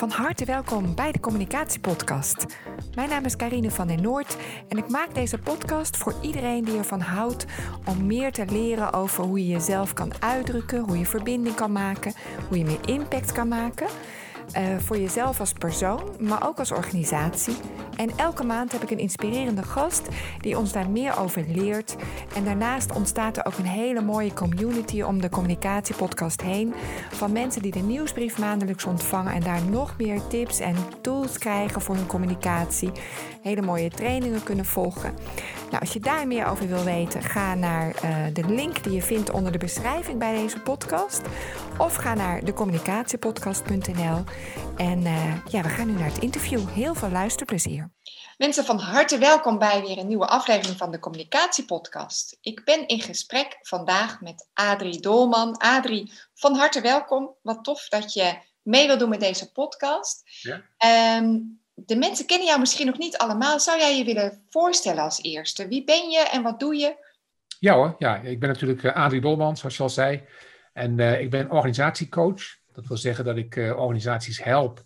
[0.00, 2.46] Van harte welkom bij de Communicatiepodcast.
[2.94, 4.36] Mijn naam is Karine van den Noord
[4.68, 7.46] en ik maak deze podcast voor iedereen die ervan houdt
[7.84, 12.12] om meer te leren over hoe je jezelf kan uitdrukken, hoe je verbinding kan maken,
[12.48, 13.86] hoe je meer impact kan maken.
[14.56, 17.56] Uh, voor jezelf als persoon, maar ook als organisatie.
[17.96, 20.08] En elke maand heb ik een inspirerende gast
[20.40, 21.96] die ons daar meer over leert.
[22.34, 26.74] En daarnaast ontstaat er ook een hele mooie community om de communicatiepodcast heen.
[27.10, 31.80] Van mensen die de nieuwsbrief maandelijks ontvangen en daar nog meer tips en tools krijgen
[31.80, 32.92] voor hun communicatie.
[33.42, 35.14] Hele mooie trainingen kunnen volgen.
[35.70, 39.02] Nou, als je daar meer over wil weten, ga naar uh, de link die je
[39.02, 41.20] vindt onder de beschrijving bij deze podcast.
[41.78, 44.24] Of ga naar decommunicatiepodcast.nl.
[44.76, 46.68] En uh, ja, we gaan nu naar het interview.
[46.68, 47.90] Heel veel luisterplezier.
[48.36, 52.36] Mensen, van harte welkom bij weer een nieuwe aflevering van de Communicatiepodcast.
[52.40, 55.56] Ik ben in gesprek vandaag met Adrie Dolman.
[55.56, 57.34] Adrie, van harte welkom.
[57.42, 60.22] Wat tof dat je mee wil doen met deze podcast.
[60.24, 61.18] Ja.
[61.18, 63.60] Um, de mensen kennen jou misschien nog niet allemaal.
[63.60, 65.68] Zou jij je willen voorstellen als eerste?
[65.68, 67.08] Wie ben je en wat doe je?
[67.58, 70.24] Ja hoor, ja, ik ben natuurlijk uh, Adrie Dolman, zoals je al zei.
[70.72, 72.42] En uh, ik ben organisatiecoach.
[72.72, 74.84] Dat wil zeggen dat ik uh, organisaties help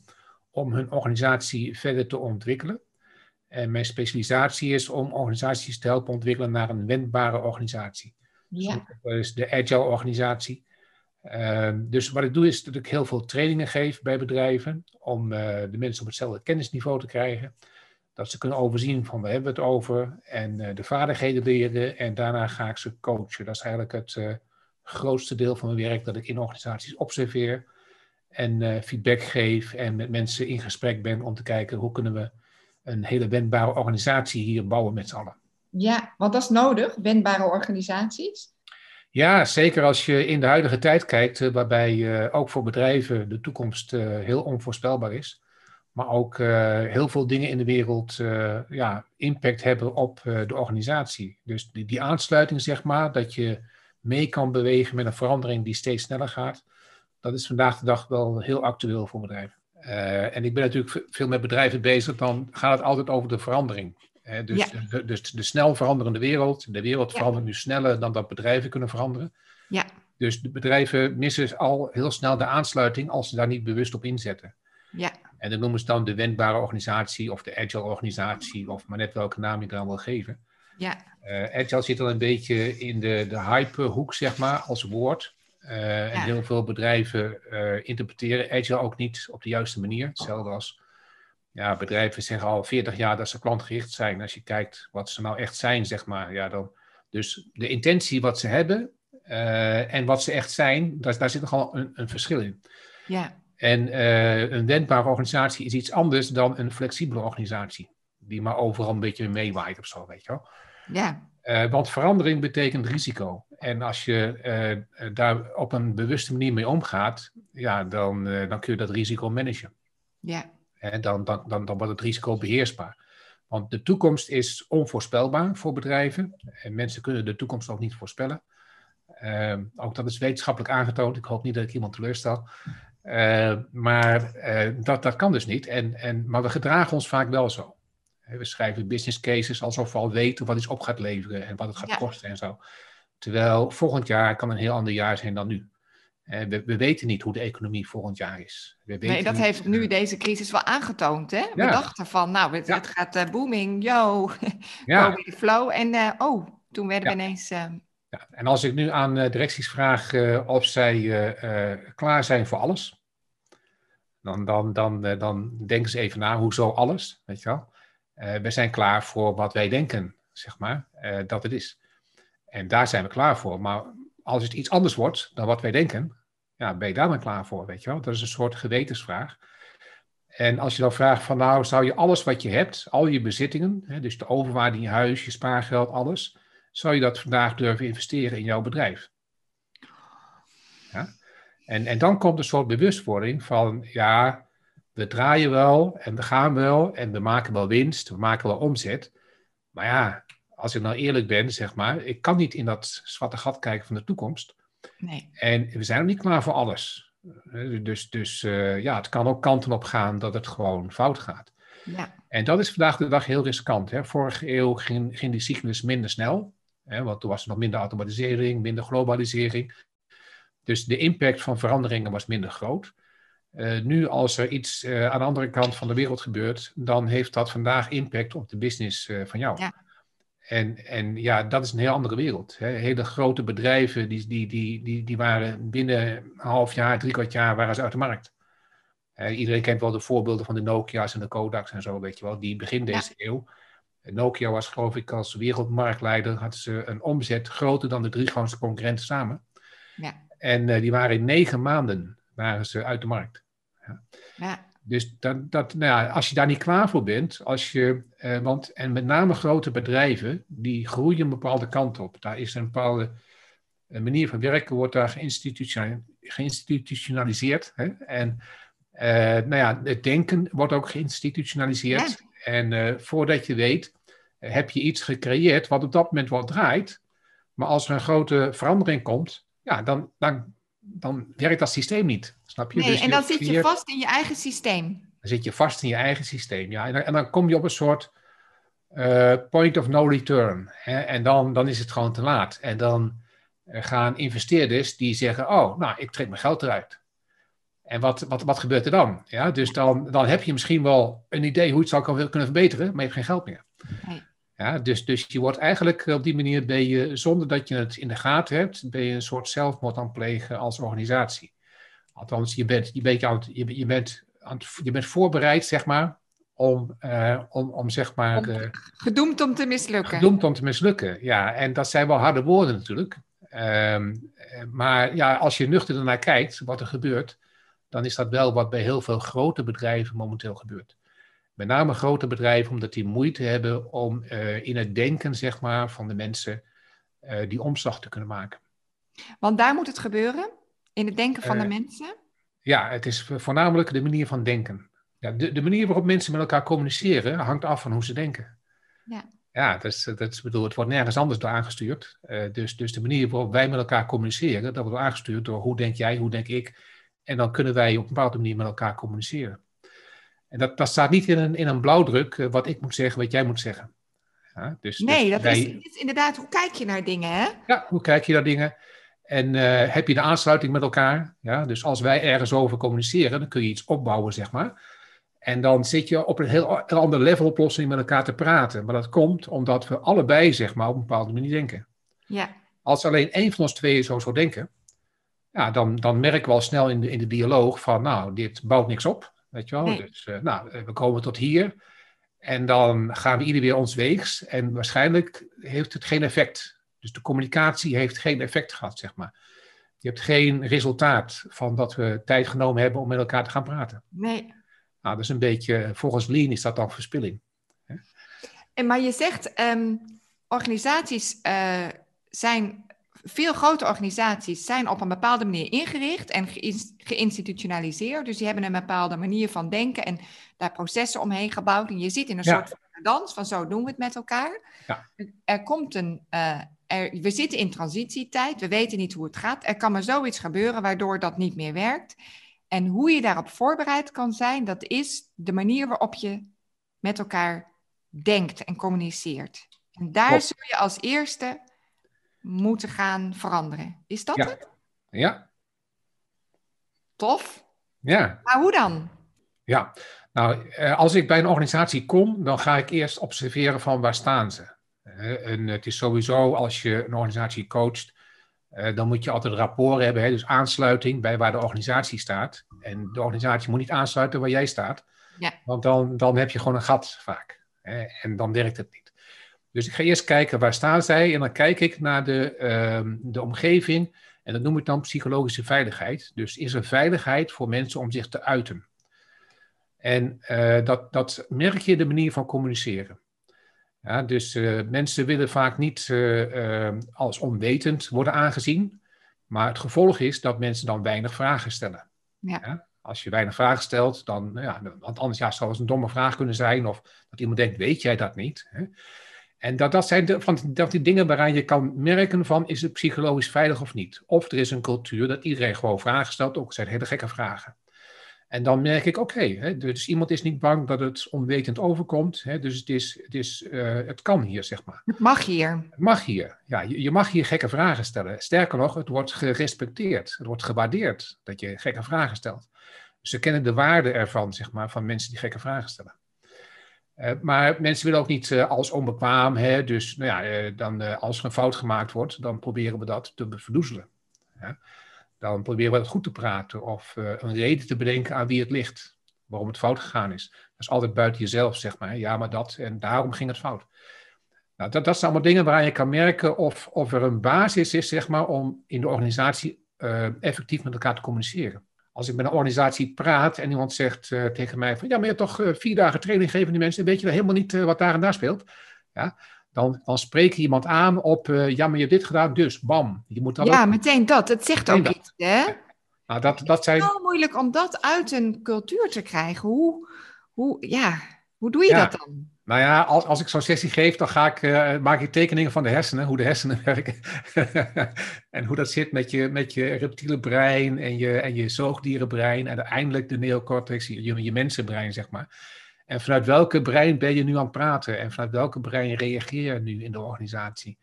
[0.51, 2.81] om hun organisatie verder te ontwikkelen.
[3.49, 8.15] En mijn specialisatie is om organisaties te helpen ontwikkelen naar een wendbare organisatie.
[8.49, 8.99] Ja.
[9.03, 10.65] Dat is de agile organisatie.
[11.25, 15.33] Ehm, dus wat ik doe is dat ik heel veel trainingen geef bij bedrijven om
[15.33, 15.39] uh,
[15.71, 17.55] de mensen op hetzelfde kennisniveau te krijgen.
[18.13, 21.99] Dat ze kunnen overzien van waar hebben we het over en uh, de vaardigheden leren
[21.99, 23.45] en daarna ga ik ze coachen.
[23.45, 24.35] Dat is eigenlijk het uh,
[24.83, 27.65] grootste deel van mijn werk dat ik in organisaties observeer
[28.29, 32.31] en feedback geef en met mensen in gesprek ben om te kijken hoe kunnen we
[32.83, 35.37] een hele wendbare organisatie hier bouwen met z'n allen.
[35.69, 38.54] Ja, want dat is nodig, wendbare organisaties.
[39.15, 43.29] Ja, zeker als je in de huidige tijd kijkt, eh, waarbij uh, ook voor bedrijven
[43.29, 45.43] de toekomst uh, heel onvoorspelbaar is.
[45.93, 46.37] Maar ook
[46.89, 48.17] heel veel dingen in de wereld
[48.69, 51.39] ja, impact hebben op de organisatie.
[51.45, 53.59] Dus die, die, aansluiting, zeg maar, dat je
[54.01, 56.65] mee kan bewegen met een verandering die steeds sneller gaat.
[57.21, 59.57] Dat is vandaag de dag wel heel actueel voor bedrijven.
[60.33, 63.97] en ik ben natuurlijk veel met bedrijven bezig, dan gaat het altijd over de verandering
[64.45, 66.73] dus, de, dus de snel veranderende wereld.
[66.73, 69.33] De wereld verandert nu sneller dan dat bedrijven kunnen veranderen.
[69.69, 69.85] Ja.
[70.19, 74.05] Dus de bedrijven missen al heel snel de aansluiting als ze daar niet bewust op
[74.05, 74.55] inzetten.
[74.91, 75.13] Ja.
[75.39, 79.15] En dan noemen ze dan de wendbare organisatie of de agile organisatie, of maar net
[79.15, 80.39] welke naam je dan wil geven.
[80.79, 80.97] Ja.
[81.25, 85.35] Uh, agile zit al een beetje in de, de hype-hoek, zeg maar, als woord.
[85.61, 90.07] Uh, En heel veel bedrijven uh, interpreteren agile ook niet op de juiste manier.
[90.07, 90.81] Hetzelfde als
[91.55, 94.21] ja, bedrijven zeggen al 40 jaar dat ze klantgericht zijn.
[94.21, 96.33] Als je kijkt wat ze nou echt zijn, zeg maar.
[96.33, 96.71] Ja, dan,
[97.11, 98.91] dus de intentie wat ze hebben
[99.29, 102.63] uh, en wat ze echt zijn, daar, daar zit nogal een, een verschil in.
[103.07, 103.43] Ja.
[103.57, 107.91] En uh, een wendbare organisatie is iets anders dan een flexibele organisatie.
[108.19, 110.49] Die maar overal een beetje meewaait of zo, weet je wel.
[110.87, 111.29] Ja.
[111.43, 113.45] Uh, want verandering betekent risico.
[113.59, 118.79] En als je daar op een bewuste manier mee omgaat, ja, dan, dan kun je
[118.79, 119.73] dat risico managen.
[120.21, 120.53] Ja
[121.01, 123.03] dan, dan, dan, dan wordt het risico beheersbaar.
[123.47, 126.35] Want de toekomst is onvoorspelbaar voor bedrijven.
[126.63, 128.43] En mensen kunnen de toekomst ook niet voorspellen.
[129.23, 131.17] Uh, ook dat is wetenschappelijk aangetoond.
[131.17, 132.49] Ik hoop niet dat ik iemand teleurstel.
[133.03, 135.67] Uh, maar uh, dat, dat kan dus niet.
[135.67, 137.77] En, en, maar we gedragen ons vaak wel zo.
[138.25, 141.69] We schrijven business cases alsof we al weten wat iets op gaat leveren en wat
[141.69, 142.59] het gaat kosten en zo.
[143.19, 145.69] Terwijl volgend jaar kan een heel ander jaar zijn dan nu.
[146.25, 148.79] We, we, weten niet hoe de economie volgend jaar is.
[148.85, 151.31] We nee, dat heeft nu deze crisis wel aangetoond.
[151.31, 151.45] Hè?
[151.55, 154.31] We dachten van, nou, het, het gaat uh, booming, yo,
[154.85, 155.11] ja.
[155.11, 155.71] go with the flow.
[155.71, 157.51] En uh, oh, toen werden we ineens...
[157.51, 157.65] Uh...
[158.09, 158.27] Ja.
[158.31, 160.15] En als ik nu aan directies vraag
[160.47, 161.37] of zij
[161.95, 163.03] klaar zijn voor alles,
[164.23, 167.73] dan, dan, dan, dan denken ze even na, hoezo alles, weet je wel?
[168.43, 170.87] we zijn klaar voor wat wij denken, zeg maar,
[171.27, 171.79] dat het is.
[172.47, 173.61] En daar zijn we klaar voor.
[173.61, 173.83] Maar
[174.25, 176.17] als het iets anders wordt dan wat wij denken,
[176.57, 178.01] ja, ben je daar maar klaar voor, weet je wel?
[178.01, 179.37] Dat is een soort gewetensvraag.
[180.27, 183.21] En als je dan vraagt van nou, zou je alles wat je hebt, al je
[183.21, 186.37] bezittingen, hè, dus de overwaarde in je huis, je spaargeld, alles,
[186.73, 189.11] zou je dat vandaag durven investeren in jouw bedrijf?
[190.93, 191.09] Ja?
[191.65, 194.49] En, en dan komt een soort bewustwording van ja,
[194.93, 198.59] we draaien wel en we gaan wel en we maken wel winst, we maken wel
[198.59, 199.13] omzet.
[199.71, 200.24] Maar ja,
[200.65, 203.87] als ik nou eerlijk ben, zeg maar, ik kan niet in dat zwarte gat kijken
[203.87, 204.55] van de toekomst.
[204.99, 205.29] Nee.
[205.33, 207.13] En we zijn nog niet klaar voor alles.
[207.83, 211.53] Dus, dus uh, ja, het kan ook kanten op gaan dat het gewoon fout gaat.
[211.85, 212.15] Ja.
[212.29, 213.91] En dat is vandaag de dag heel riskant.
[213.91, 214.05] Hè?
[214.05, 217.03] Vorige eeuw ging, ging die cyclus minder snel, hè?
[217.03, 219.85] want toen was er nog minder automatisering, minder globalisering.
[220.63, 222.93] Dus de impact van veranderingen was minder groot.
[223.55, 227.07] Uh, nu, als er iets uh, aan de andere kant van de wereld gebeurt, dan
[227.07, 229.61] heeft dat vandaag impact op de business uh, van jou.
[229.61, 229.84] Ja.
[230.49, 232.59] En, en ja, dat is een heel andere wereld.
[232.59, 232.67] Hè.
[232.67, 237.33] Hele grote bedrijven, die, die, die, die, die waren binnen een half jaar, drie kwart
[237.33, 238.33] jaar, waren ze uit de markt.
[239.31, 242.25] iedereen kent wel de voorbeelden van de Nokia's en de Kodaks en zo, weet je
[242.25, 243.27] wel, die begin deze ja.
[243.27, 243.45] eeuw.
[244.03, 248.59] Nokia was, geloof ik, als wereldmarktleider, hadden ze een omzet groter dan de drie grootste
[248.59, 249.45] concurrenten samen.
[249.97, 250.23] Ja.
[250.39, 253.45] En die waren in negen maanden waren ze uit de markt.
[253.87, 254.03] Ja.
[254.37, 254.67] ja.
[254.87, 258.39] Dus dat, dat, nou ja, als je daar niet klaar voor bent, als je, eh,
[258.39, 262.21] want, en met name grote bedrijven, die groeien een bepaalde kant op.
[262.21, 263.11] Daar is een bepaalde
[263.89, 265.19] een manier van werken, wordt daar
[266.21, 267.73] geïnstitutionaliseerd.
[267.75, 267.89] Hè?
[268.07, 268.39] En
[268.95, 272.23] uh, nou ja, het denken wordt ook geïnstitutionaliseerd.
[272.45, 273.93] En uh, voordat je weet,
[274.39, 277.03] heb je iets gecreëerd wat op dat moment wel draait.
[277.55, 280.55] Maar als er een grote verandering komt, ja, dan, dan
[280.85, 282.37] dan werkt dat systeem niet.
[282.47, 282.81] Snap je?
[282.81, 284.89] Nee, dus en dan zit je vast in je eigen systeem.
[285.21, 286.87] Dan zit je vast in je eigen systeem, ja.
[286.87, 288.13] En dan, en dan kom je op een soort
[288.95, 290.71] uh, point of no return.
[290.73, 291.01] Hè?
[291.01, 292.59] En dan, dan is het gewoon te laat.
[292.61, 293.13] En dan
[293.67, 297.03] uh, gaan investeerders die zeggen, oh, nou, ik trek mijn geld eruit.
[297.83, 299.23] En wat, wat, wat gebeurt er dan?
[299.27, 302.87] Ja, dus dan, dan heb je misschien wel een idee hoe het zou kunnen verbeteren,
[302.87, 303.65] maar je hebt geen geld meer.
[304.07, 304.23] Nee.
[304.57, 307.97] Ja, dus, dus je wordt eigenlijk op die manier, ben je, zonder dat je het
[307.97, 311.53] in de gaten hebt, ben je een soort zelfmoord aan het plegen als organisatie.
[312.13, 315.85] Althans, je bent, je bent, aan het, je, bent, aan het, je bent voorbereid, zeg
[315.85, 316.19] maar,
[316.55, 318.49] om, uh, om, om zeg maar...
[318.49, 320.19] Uh, gedoemd om te mislukken.
[320.19, 321.55] Gedoemd om te mislukken, ja.
[321.55, 323.19] En dat zijn wel harde woorden natuurlijk.
[323.57, 324.33] Um,
[324.71, 327.39] maar ja, als je nuchter ernaar kijkt, wat er gebeurt,
[327.89, 330.97] dan is dat wel wat bij heel veel grote bedrijven momenteel gebeurt.
[331.55, 335.91] Met name grote bedrijven, omdat die moeite hebben om uh, in het denken zeg maar,
[335.91, 336.63] van de mensen
[337.23, 338.61] uh, die omslag te kunnen maken.
[339.39, 340.51] Want daar moet het gebeuren,
[340.93, 342.17] in het denken van de Uh, mensen?
[342.61, 344.91] Ja, het is voornamelijk de manier van denken.
[345.19, 348.59] Ja, de, de manier waarop mensen met elkaar communiceren hangt af van hoe ze denken.
[349.05, 349.33] Ja.
[349.53, 352.19] Ja, dat is, dat is, bedoel, het wordt nergens anders door aangestuurd.
[352.23, 355.77] Uh, dus, dus de manier waarop wij met elkaar communiceren, dat wordt aangestuurd door hoe
[355.77, 356.83] denk jij, hoe denk ik.
[357.23, 359.64] En dan kunnen wij op een bepaalde manier met elkaar communiceren.
[360.55, 363.21] En dat, dat staat niet in een, in een blauwdruk uh, wat ik moet zeggen,
[363.21, 363.93] wat jij moet zeggen.
[364.55, 367.47] Ja, dus, nee, dus dat wij, is, is, inderdaad, hoe kijk je naar dingen, hè?
[367.67, 368.77] Ja, hoe kijk je naar dingen?
[369.25, 369.63] En uh,
[369.95, 371.35] heb je de aansluiting met elkaar?
[371.41, 374.83] Ja, dus als wij ergens over communiceren, dan kun je iets opbouwen, zeg maar.
[375.39, 378.85] En dan zit je op een heel een ander level oplossing met elkaar te praten.
[378.85, 381.87] Maar dat komt omdat we allebei, zeg maar, op een bepaalde manier denken.
[382.19, 382.57] Ja.
[382.83, 384.69] Als alleen één van ons tweeën zo zou denken,
[385.53, 388.63] ja, dan, dan merken we al snel in de, in de dialoog van, nou, dit
[388.63, 389.33] bouwt niks op.
[389.55, 389.85] Weet je wel?
[389.85, 390.01] Nee.
[390.01, 391.75] Dus uh, nou, we komen tot hier.
[392.39, 394.45] En dan gaan we ieder weer ons weegs.
[394.45, 396.79] En waarschijnlijk heeft het geen effect.
[397.01, 399.35] Dus de communicatie heeft geen effect gehad, zeg maar.
[399.99, 403.65] Je hebt geen resultaat van dat we tijd genomen hebben om met elkaar te gaan
[403.65, 404.03] praten.
[404.09, 404.43] Nee.
[405.01, 407.41] Nou, dat is een beetje, volgens Lean is dat dan verspilling.
[408.75, 410.01] En maar je zegt, um,
[410.49, 411.87] organisaties uh,
[412.29, 412.84] zijn
[413.25, 416.49] veel grote organisaties zijn op een bepaalde manier ingericht en
[416.99, 418.25] geïnstitutionaliseerd.
[418.25, 420.19] Dus die hebben een bepaalde manier van denken en
[420.57, 421.89] daar processen omheen gebouwd.
[421.89, 422.55] En je zit in een ja.
[422.55, 424.61] soort van dans van zo doen we het met elkaar.
[424.87, 425.09] Ja.
[425.45, 429.67] Er komt een, uh, er, we zitten in transitietijd, we weten niet hoe het gaat.
[429.67, 432.15] Er kan maar zoiets gebeuren waardoor dat niet meer werkt.
[432.69, 436.47] En hoe je daarop voorbereid kan zijn, dat is de manier waarop je
[436.99, 437.73] met elkaar
[438.09, 439.69] denkt en communiceert.
[439.93, 441.61] En daar zul je als eerste
[442.45, 444.05] moeten gaan veranderen.
[444.07, 444.45] Is dat ja.
[444.45, 444.69] het?
[445.11, 445.51] Ja.
[447.17, 447.65] Tof.
[448.01, 448.41] Ja.
[448.43, 449.09] Maar hoe dan?
[449.65, 449.93] Ja,
[450.33, 454.53] nou, als ik bij een organisatie kom, dan ga ik eerst observeren van waar staan
[454.53, 454.73] ze.
[455.45, 458.13] En het is sowieso, als je een organisatie coacht,
[458.95, 462.65] dan moet je altijd rapport hebben, dus aansluiting bij waar de organisatie staat.
[462.81, 465.05] En de organisatie moet niet aansluiten waar jij staat,
[465.39, 465.53] ja.
[465.65, 467.67] want dan, dan heb je gewoon een gat vaak.
[468.23, 469.04] En dan werkt het niet.
[469.75, 473.13] Dus ik ga eerst kijken waar staan zij en dan kijk ik naar de, uh,
[473.23, 476.33] de omgeving en dat noem ik dan psychologische veiligheid.
[476.35, 478.87] Dus is er veiligheid voor mensen om zich te uiten?
[479.97, 483.19] En uh, dat, dat merk je de manier van communiceren.
[484.03, 489.01] Ja, dus uh, mensen willen vaak niet uh, als onwetend worden aangezien,
[489.47, 492.09] maar het gevolg is dat mensen dan weinig vragen stellen.
[492.39, 492.61] Ja.
[492.65, 492.87] Ja?
[493.01, 496.37] Als je weinig vragen stelt, dan, ja, want anders ja, zou het een domme vraag
[496.37, 498.67] kunnen zijn, of dat iemand denkt, weet jij dat niet?
[498.71, 498.85] Hè?
[499.65, 502.83] En dat, dat zijn de, van dat die dingen waaraan je kan merken van is
[502.83, 504.23] het psychologisch veilig of niet.
[504.27, 507.77] Of er is een cultuur dat iedereen gewoon vragen stelt, ook zijn hele gekke vragen.
[508.49, 512.43] En dan merk ik, oké, okay, dus iemand is niet bang dat het onwetend overkomt.
[512.43, 515.03] Hè, dus het, is, het, is, uh, het kan hier, zeg maar.
[515.05, 515.71] Het mag hier.
[515.91, 516.81] Het mag hier, ja.
[516.81, 518.39] Je, je mag hier gekke vragen stellen.
[518.39, 520.35] Sterker nog, het wordt gerespecteerd.
[520.39, 522.69] Het wordt gewaardeerd dat je gekke vragen stelt.
[523.21, 526.15] ze kennen de waarde ervan, zeg maar, van mensen die gekke vragen stellen.
[527.17, 529.57] Uh, maar mensen willen ook niet uh, als onbekwaam.
[529.57, 529.85] Hè?
[529.85, 533.33] Dus nou ja, uh, dan, als er een fout gemaakt wordt, dan proberen we dat
[533.35, 534.09] te verdoezelen.
[535.39, 538.71] Dan proberen we het goed te praten of een reden te bedenken aan wie het
[538.71, 539.19] ligt.
[539.47, 540.51] Waarom het fout gegaan is.
[540.51, 542.17] Dat is altijd buiten jezelf, zeg maar.
[542.17, 543.87] Ja, maar dat en daarom ging het fout.
[544.77, 547.95] Nou, dat, dat zijn allemaal dingen waar je kan merken of, of er een basis
[547.95, 549.85] is, zeg maar, om in de organisatie
[550.41, 554.45] effectief met elkaar te communiceren als ik met een organisatie praat en iemand zegt uh,
[554.45, 557.05] tegen mij van ja, maar je hebt toch uh, vier dagen training gegeven die mensen,
[557.05, 558.65] weet je helemaal niet uh, wat daar en daar speelt.
[559.13, 559.39] Ja,
[559.73, 563.25] dan, dan spreek je iemand aan op ja, maar je hebt dit gedaan, dus bam.
[563.29, 564.49] Je moet dan ja, meteen dat.
[564.49, 565.65] Het zegt ook iets, hè?
[566.27, 567.01] Nou, dat, dat zijn...
[567.01, 569.69] Het is zo moeilijk om dat uit een cultuur te krijgen.
[569.69, 570.09] Hoe,
[570.53, 571.19] hoe, ja,
[571.57, 572.07] hoe doe je ja.
[572.07, 572.49] dat dan?
[572.65, 575.73] Nou ja, als, als ik zo'n sessie geef, dan ga ik, uh, maak ik tekeningen
[575.73, 577.21] van de hersenen, hoe de hersenen werken.
[578.51, 582.67] en hoe dat zit met je, met je reptiele brein en je, en je zoogdierenbrein
[582.67, 585.73] en uiteindelijk de neocortex, je, je mensenbrein, zeg maar.
[586.07, 589.75] En vanuit welke brein ben je nu aan het praten en vanuit welke brein reageer
[589.75, 590.99] je nu in de organisatie?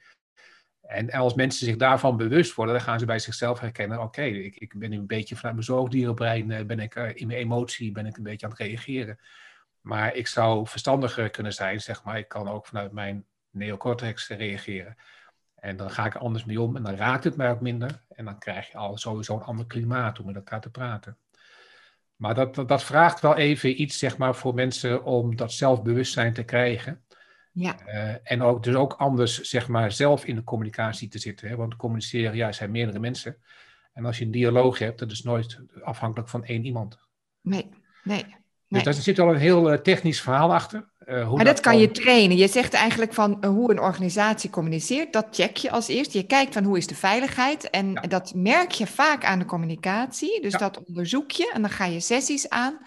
[0.82, 4.56] En als mensen zich daarvan bewust worden, dan gaan ze bij zichzelf herkennen: oké, ik,
[4.56, 7.92] ik ben nu een beetje vanuit mijn zoogdierenbrein, eh, ben ik uh, in mijn emotie,
[7.92, 9.20] ben ik een beetje aan het reageren.
[9.82, 12.18] Maar ik zou verstandiger kunnen zijn, zeg maar.
[12.18, 14.96] Ik kan ook vanuit mijn neocortex reageren.
[15.56, 18.02] En dan ga ik er anders mee om en dan raakt het mij ook minder.
[18.10, 21.18] En dan krijg je al sowieso een ander klimaat om met elkaar te praten.
[22.16, 26.44] Maar dat, dat, vraagt wel even iets, zeg maar, voor mensen om dat zelfbewustzijn te
[26.44, 27.04] krijgen.
[27.52, 27.76] Ja.
[27.88, 31.48] Uh, en ook, dus ook anders, zeg maar, zelf in de communicatie te zitten.
[31.48, 31.56] Hè?
[31.56, 33.38] Want communiceren, ja, zijn meerdere mensen.
[33.94, 37.00] En als je een dialoog hebt, dat is nooit afhankelijk van één iemand.
[37.42, 37.70] Nee,
[38.04, 38.36] nee.
[38.72, 40.90] Dus daar zit al een heel uh, technisch verhaal achter.
[41.06, 42.38] Uh, hoe maar dat, kan je trainen.
[42.38, 46.14] Je zegt eigenlijk van uh, hoe een organisatie communiceert, dat check je als eerst.
[46.14, 48.02] Je kijkt van hoe is de veiligheid en ja.
[48.02, 50.42] dat merk je vaak aan de communicatie.
[50.42, 50.58] Dus ja.
[50.58, 52.78] dat onderzoek je en dan ga je sessies aan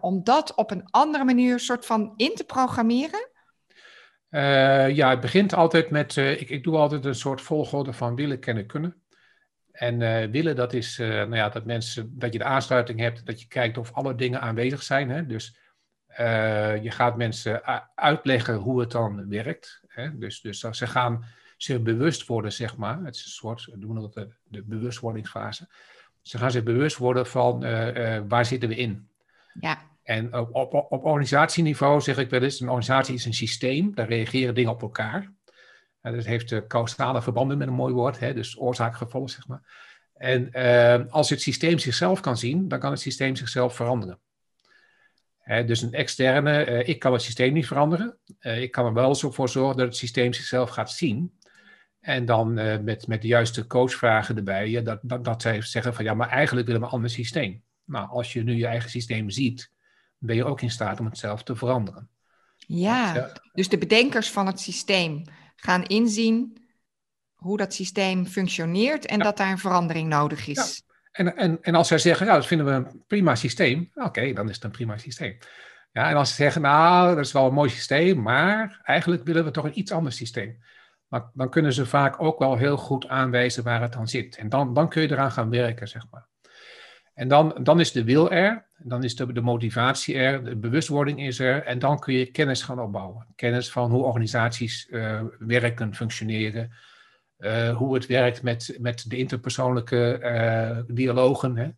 [0.00, 3.28] om dat op een andere manier soort van in te programmeren.
[4.94, 8.66] ja, het begint altijd met, ik, ik doe altijd een soort volgorde van willen, kennen,
[8.66, 8.96] kunnen.
[9.76, 13.26] En uh, willen, dat is uh, nou ja, dat, mensen, dat je de aansluiting hebt,
[13.26, 15.10] dat je kijkt of alle dingen aanwezig zijn.
[15.10, 15.26] Hè?
[15.26, 15.58] Dus
[16.20, 17.64] uh, je gaat mensen
[17.94, 19.82] uitleggen hoe het dan werkt.
[19.86, 20.18] Hè?
[20.18, 21.24] Dus, dus ze gaan
[21.56, 22.98] zich bewust worden, zeg maar.
[23.04, 25.68] Het is een soort, we noemen dat de, de bewustwordingsfase.
[26.22, 27.60] Ze gaan zich bewust worden van
[28.28, 29.08] waar zitten we in.
[29.60, 29.78] Ja.
[30.02, 34.08] En op, op, op organisatieniveau zeg ik wel eens, een organisatie is een systeem, daar
[34.08, 35.32] reageren dingen op elkaar.
[36.12, 39.62] Dat heeft causale verbanden met een mooi woord, hè, dus oorzaak-gevolg, zeg maar.
[40.14, 44.18] En uh, als het systeem zichzelf kan zien, dan kan het systeem zichzelf veranderen.
[45.66, 48.18] Dus een externe, uh, ik kan het systeem niet veranderen.
[48.40, 51.38] ik kan er wel zo voor zorgen dat het systeem zichzelf gaat zien.
[52.00, 56.04] En dan met, met de juiste coachvragen erbij, ja, dat, dat, dat zij zeggen van
[56.04, 57.62] ja, maar eigenlijk willen we een ander systeem.
[57.84, 59.70] Nou, als je nu je eigen systeem ziet,
[60.18, 62.08] ben je ook in staat om het zelf te veranderen.
[62.56, 65.24] Ja, dus de bedenkers van het systeem
[65.56, 66.56] gaan inzien
[67.34, 70.82] hoe dat systeem functioneert en dat daar een verandering nodig is.
[70.86, 70.94] Ja.
[71.12, 74.48] En, en, en als zij zeggen, ja, dat vinden we een prima systeem, oké, dan
[74.48, 75.38] is het een prima systeem.
[75.92, 79.44] Ja, en als ze zeggen, nou, dat is wel een mooi systeem, maar eigenlijk willen
[79.44, 80.58] we toch een iets ander systeem.
[81.08, 84.36] Maar dan kunnen ze vaak ook wel heel goed aanwijzen waar het dan zit.
[84.36, 86.26] En dan, dan kun je eraan gaan werken, zeg maar.
[87.16, 91.20] En dan, dan is de wil er, dan is de, de motivatie er, de bewustwording
[91.20, 93.26] is er en dan kun je kennis gaan opbouwen.
[93.34, 96.72] Kennis van hoe organisaties uh, werken, functioneren,
[97.38, 101.56] uh, hoe het werkt met, met de interpersoonlijke uh, dialogen.
[101.56, 101.68] Hè.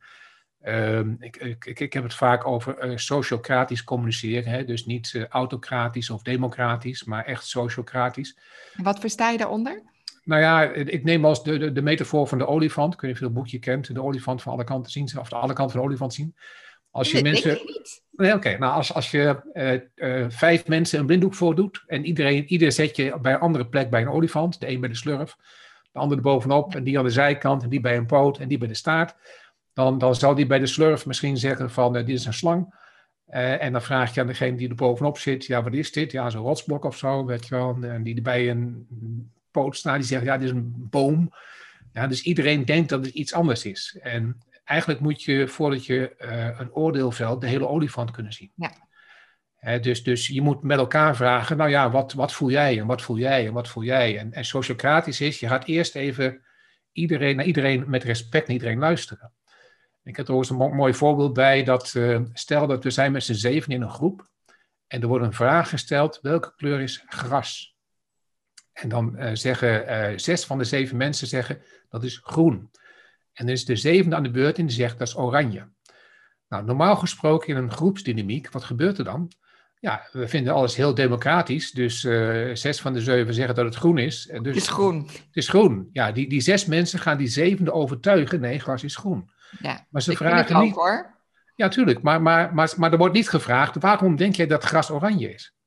[0.61, 4.65] Ehm, ik, ik, ik heb het vaak over sociocratisch communiceren, hè.
[4.65, 8.39] dus niet autocratisch of democratisch, maar echt sociocratisch.
[8.77, 9.83] Wat versta je daaronder?
[10.29, 12.95] Nou ja, ik neem als de, de, de metafoor van de olifant.
[12.95, 13.95] Ik weet niet of je het boekje kent.
[13.95, 15.11] De olifant van alle kanten zien.
[15.19, 16.35] Of de alle kanten van de olifant zien.
[16.91, 17.59] Als je nee, mensen.
[18.11, 18.59] Nee, oké.
[18.59, 21.85] Nou, als, als je uh, uh, vijf mensen een blinddoek voordoet.
[21.87, 24.61] En iedereen, ieder zet je bij een andere plek bij een olifant.
[24.61, 25.37] De een bij de slurf.
[25.93, 26.75] De ander er bovenop.
[26.75, 27.63] En die aan de zijkant.
[27.63, 28.39] En die bij een poot.
[28.39, 29.15] En die bij de staart.
[29.73, 32.75] Dan, dan zal die bij de slurf misschien zeggen van uh, dit is een slang.
[33.27, 35.47] en dan vraag je aan degene die er bovenop zit.
[35.47, 36.13] Ja, wat is dit?
[36.13, 37.25] Ja, zo'n rotsblok of zo.
[37.25, 37.77] Weet je wel.
[37.81, 38.87] En die bij een
[39.63, 41.35] die zegt, ja, dit is een boom.
[41.93, 43.99] Ja, dus iedereen denkt dat het iets anders is.
[44.03, 48.53] En eigenlijk moet je, voordat je uh, een oordeel velt, de hele olifant kunnen zien.
[48.55, 49.79] Ja.
[49.79, 53.03] dus, dus je moet met elkaar vragen, nou ja, wat, wat voel jij en wat
[53.03, 54.19] voel jij en wat voel jij?
[54.19, 56.45] En, en sociocratisch is, je gaat eerst even
[56.93, 59.33] iedereen, naar iedereen met respect naar iedereen luisteren.
[60.05, 63.25] Ik heb er ook een mooi voorbeeld bij dat, uh, stel dat we zijn met
[63.25, 64.29] z'n zeven in een groep
[64.87, 67.77] en er wordt een vraag gesteld, welke kleur is gras?
[68.81, 72.71] En dan uh, zeggen uh, zes van de zeven mensen zeggen dat is groen.
[73.33, 75.69] En dan is de zevende aan de beurt en die zegt dat is oranje.
[76.49, 79.33] Nou, normaal gesproken in een groepsdynamiek, wat gebeurt er dan?
[79.81, 81.71] Ja, we vinden alles heel democratisch.
[81.71, 84.25] Dus uh, zes van de zeven zeggen dat het groen is.
[84.25, 85.07] Dus, het is groen.
[85.07, 85.89] Het is groen.
[85.93, 88.41] Ja, die, die zes mensen gaan die zevende overtuigen.
[88.41, 89.31] Nee, gras is groen.
[89.61, 90.75] Ja, maar ze vragen ook, niet.
[90.75, 91.17] hoor.
[91.55, 92.03] Ja, tuurlijk.
[92.03, 95.58] Maar, maar, maar, maar er wordt niet gevraagd: waarom denk jij dat gras oranje is?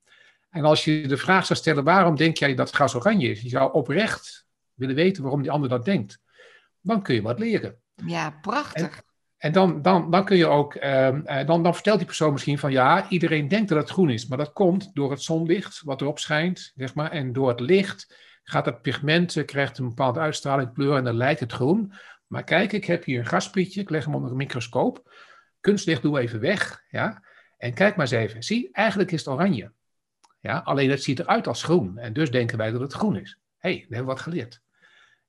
[0.51, 3.41] En als je de vraag zou stellen: waarom denk jij dat gras oranje is?
[3.41, 6.20] Je zou oprecht willen weten waarom die ander dat denkt.
[6.81, 7.79] Dan kun je wat leren.
[8.05, 9.01] Ja, prachtig.
[9.38, 12.60] En dan, dan, dan kun je ook, ehm, eh, dan, dan vertelt die persoon misschien
[12.60, 16.01] van ja, iedereen denkt dat het groen is, maar dat komt door het zonlicht wat
[16.01, 17.12] erop schijnt, zeg maar.
[17.12, 21.15] En door het licht gaat het pigment, eh, krijgt een bepaalde uitstraling, kleur en dan
[21.15, 21.93] lijkt het groen.
[22.27, 25.13] Maar kijk, ik heb hier een gasprietje, ik leg hem onder een microscoop.
[25.60, 27.24] Kunstlicht doe even weg, ja.
[27.58, 28.43] En kijk maar eens even.
[28.43, 29.72] Zie, eigenlijk is het oranje.
[30.41, 31.98] Ja, alleen het ziet eruit als groen.
[31.98, 33.39] En dus denken wij dat het groen is.
[33.57, 34.62] Hé, hey, we hebben wat geleerd.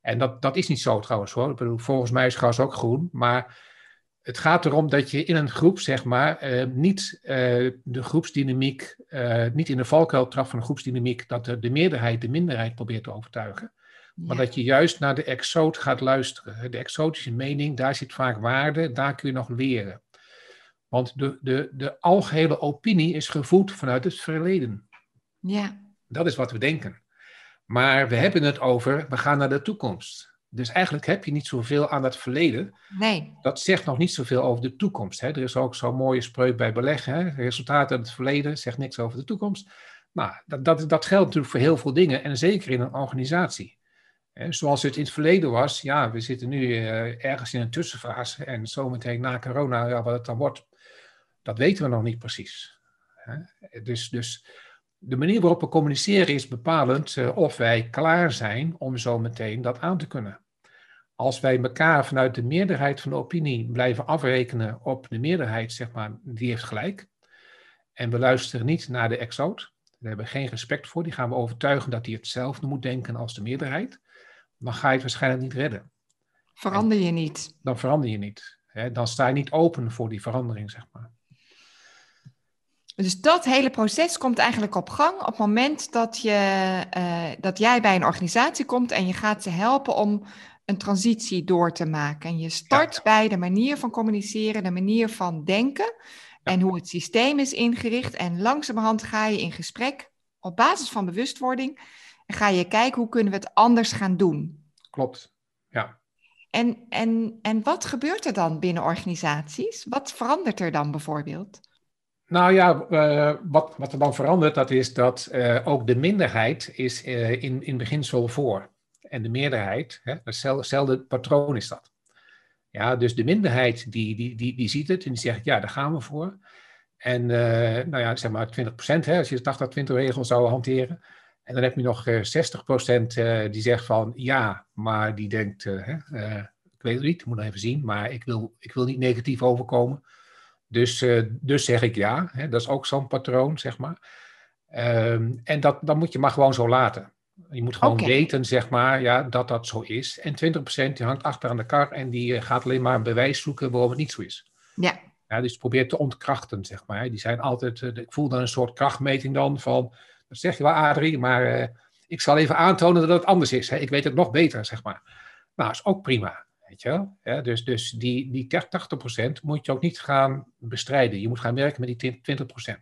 [0.00, 1.50] En dat, dat is niet zo trouwens hoor.
[1.50, 3.70] Ik bedoel, volgens mij is gras ook groen, maar
[4.22, 7.30] het gaat erom dat je in een groep, zeg maar, eh, niet uh,
[7.84, 12.20] de groepsdynamiek, uh, niet in de valkuil trapt van de groepsdynamiek, dat de, de, meerderheid
[12.20, 13.72] de minderheid probeert te overtuigen.
[14.14, 16.70] Maar dat je juist naar de exoot gaat luisteren.
[16.70, 20.02] De exotische mening, daar zit vaak waarde, daar kun je nog leren.
[20.88, 24.88] Want de, de, de algehele opinie is gevoed vanuit het verleden.
[25.42, 25.80] Ja.
[26.06, 27.02] Dat is wat we denken.
[27.64, 30.32] Maar we hebben het over, we gaan naar de toekomst.
[30.48, 32.78] Dus eigenlijk heb je niet zoveel aan het verleden.
[32.98, 33.32] Nee.
[33.40, 35.20] Dat zegt nog niet zoveel over de toekomst.
[35.20, 35.28] Hè.
[35.28, 37.14] Er is ook zo'n mooie spreuk bij beleggen.
[37.14, 37.42] Hè.
[37.42, 39.70] Resultaten uit het verleden zegt niks over de toekomst.
[40.12, 43.78] Nou, dat, dat, dat geldt natuurlijk voor heel veel dingen en zeker in een organisatie.
[44.48, 48.44] zoals het in het verleden was, ja, we zitten nu uh, ergens in een tussenfase
[48.44, 50.66] en zometeen na corona, ja, wat het dan wordt,
[51.42, 52.80] dat weten we nog niet precies.
[53.82, 54.46] Dus, dus
[55.04, 59.62] de manier waarop we communiceren is bepalend uh, of wij klaar zijn om zo meteen
[59.62, 60.40] dat aan te kunnen.
[61.14, 65.92] Als wij elkaar vanuit de meerderheid van de opinie blijven afrekenen op de meerderheid, zeg
[65.92, 67.08] maar, die heeft gelijk.
[67.92, 69.72] En we luisteren niet naar de exoot.
[69.82, 71.02] Daar hebben we geen respect voor.
[71.02, 74.00] Die gaan we overtuigen dat hij hetzelfde moet denken als de meerderheid.
[74.58, 75.90] Dan ga je het waarschijnlijk niet redden.
[76.54, 77.56] Verander je niet.
[77.62, 78.58] Dan verander je niet.
[78.66, 78.92] Hè?
[78.92, 81.10] Dan sta je niet open voor die verandering, zeg maar.
[82.94, 87.58] Dus dat hele proces komt eigenlijk op gang op het moment dat, je, uh, dat
[87.58, 90.26] jij bij een organisatie komt en je gaat ze helpen om
[90.64, 92.30] een transitie door te maken.
[92.30, 95.94] En je start bij de manier van communiceren, de manier van denken
[96.42, 98.14] en hoe het systeem is ingericht.
[98.14, 101.80] En langzamerhand ga je in gesprek op basis van bewustwording
[102.26, 104.70] en ga je kijken hoe kunnen we het anders gaan doen.
[104.90, 105.34] Klopt,
[105.68, 106.00] ja.
[106.50, 109.86] En, en, en wat gebeurt er dan binnen organisaties?
[109.88, 111.60] Wat verandert er dan bijvoorbeeld?
[112.32, 116.70] Nou ja, uh, wat, wat er dan verandert, dat is dat uh, ook de minderheid
[116.74, 118.70] is uh, in, in beginsel voor.
[119.00, 121.92] En de meerderheid, hetzelfde patroon is dat.
[122.70, 125.70] Ja, dus de minderheid die, die, die, die ziet het en die zegt, ja, daar
[125.70, 126.38] gaan we voor.
[126.96, 131.00] En nou ja, zeg maar 20 hè, als je de 80-20 regel zou hanteren.
[131.42, 132.08] En dan heb je nog
[133.48, 137.60] 60% die zegt van, ja, maar die denkt, ik weet het niet, moet nog even
[137.60, 140.02] zien, maar ik wil, ik wil niet negatief overkomen.
[140.72, 142.28] Dus, uh, dus zeg ik ja.
[142.32, 143.96] Hè, dat is ook zo'n patroon, zeg maar.
[144.76, 147.12] Um, en dat, dan moet je maar gewoon zo laten.
[147.50, 148.06] Je moet gewoon okay.
[148.06, 150.20] weten, zeg maar, ja, dat dat zo is.
[150.20, 153.02] En 20% die hangt achter aan de kar en die uh, gaat alleen maar een
[153.02, 154.50] bewijs zoeken waarom het niet zo is.
[154.74, 154.98] Ja.
[155.28, 157.10] ja dus probeert te ontkrachten, zeg maar.
[157.10, 159.94] Die zijn altijd, uh, ik voel dan een soort krachtmeting dan van,
[160.28, 161.70] dat zeg je wel Adrie, maar
[162.06, 163.70] ik zal even aantonen dat het anders is.
[163.70, 163.76] Hè.
[163.76, 165.02] Ik weet het nog beter, zeg maar.
[165.54, 166.44] Nou, is ook prima.
[166.72, 167.16] Weet je wel?
[167.22, 168.46] Ja, dus dus die, die
[169.38, 171.20] 80% moet je ook niet gaan bestrijden.
[171.20, 172.44] Je moet gaan werken met die 20%.
[172.44, 172.76] Oké.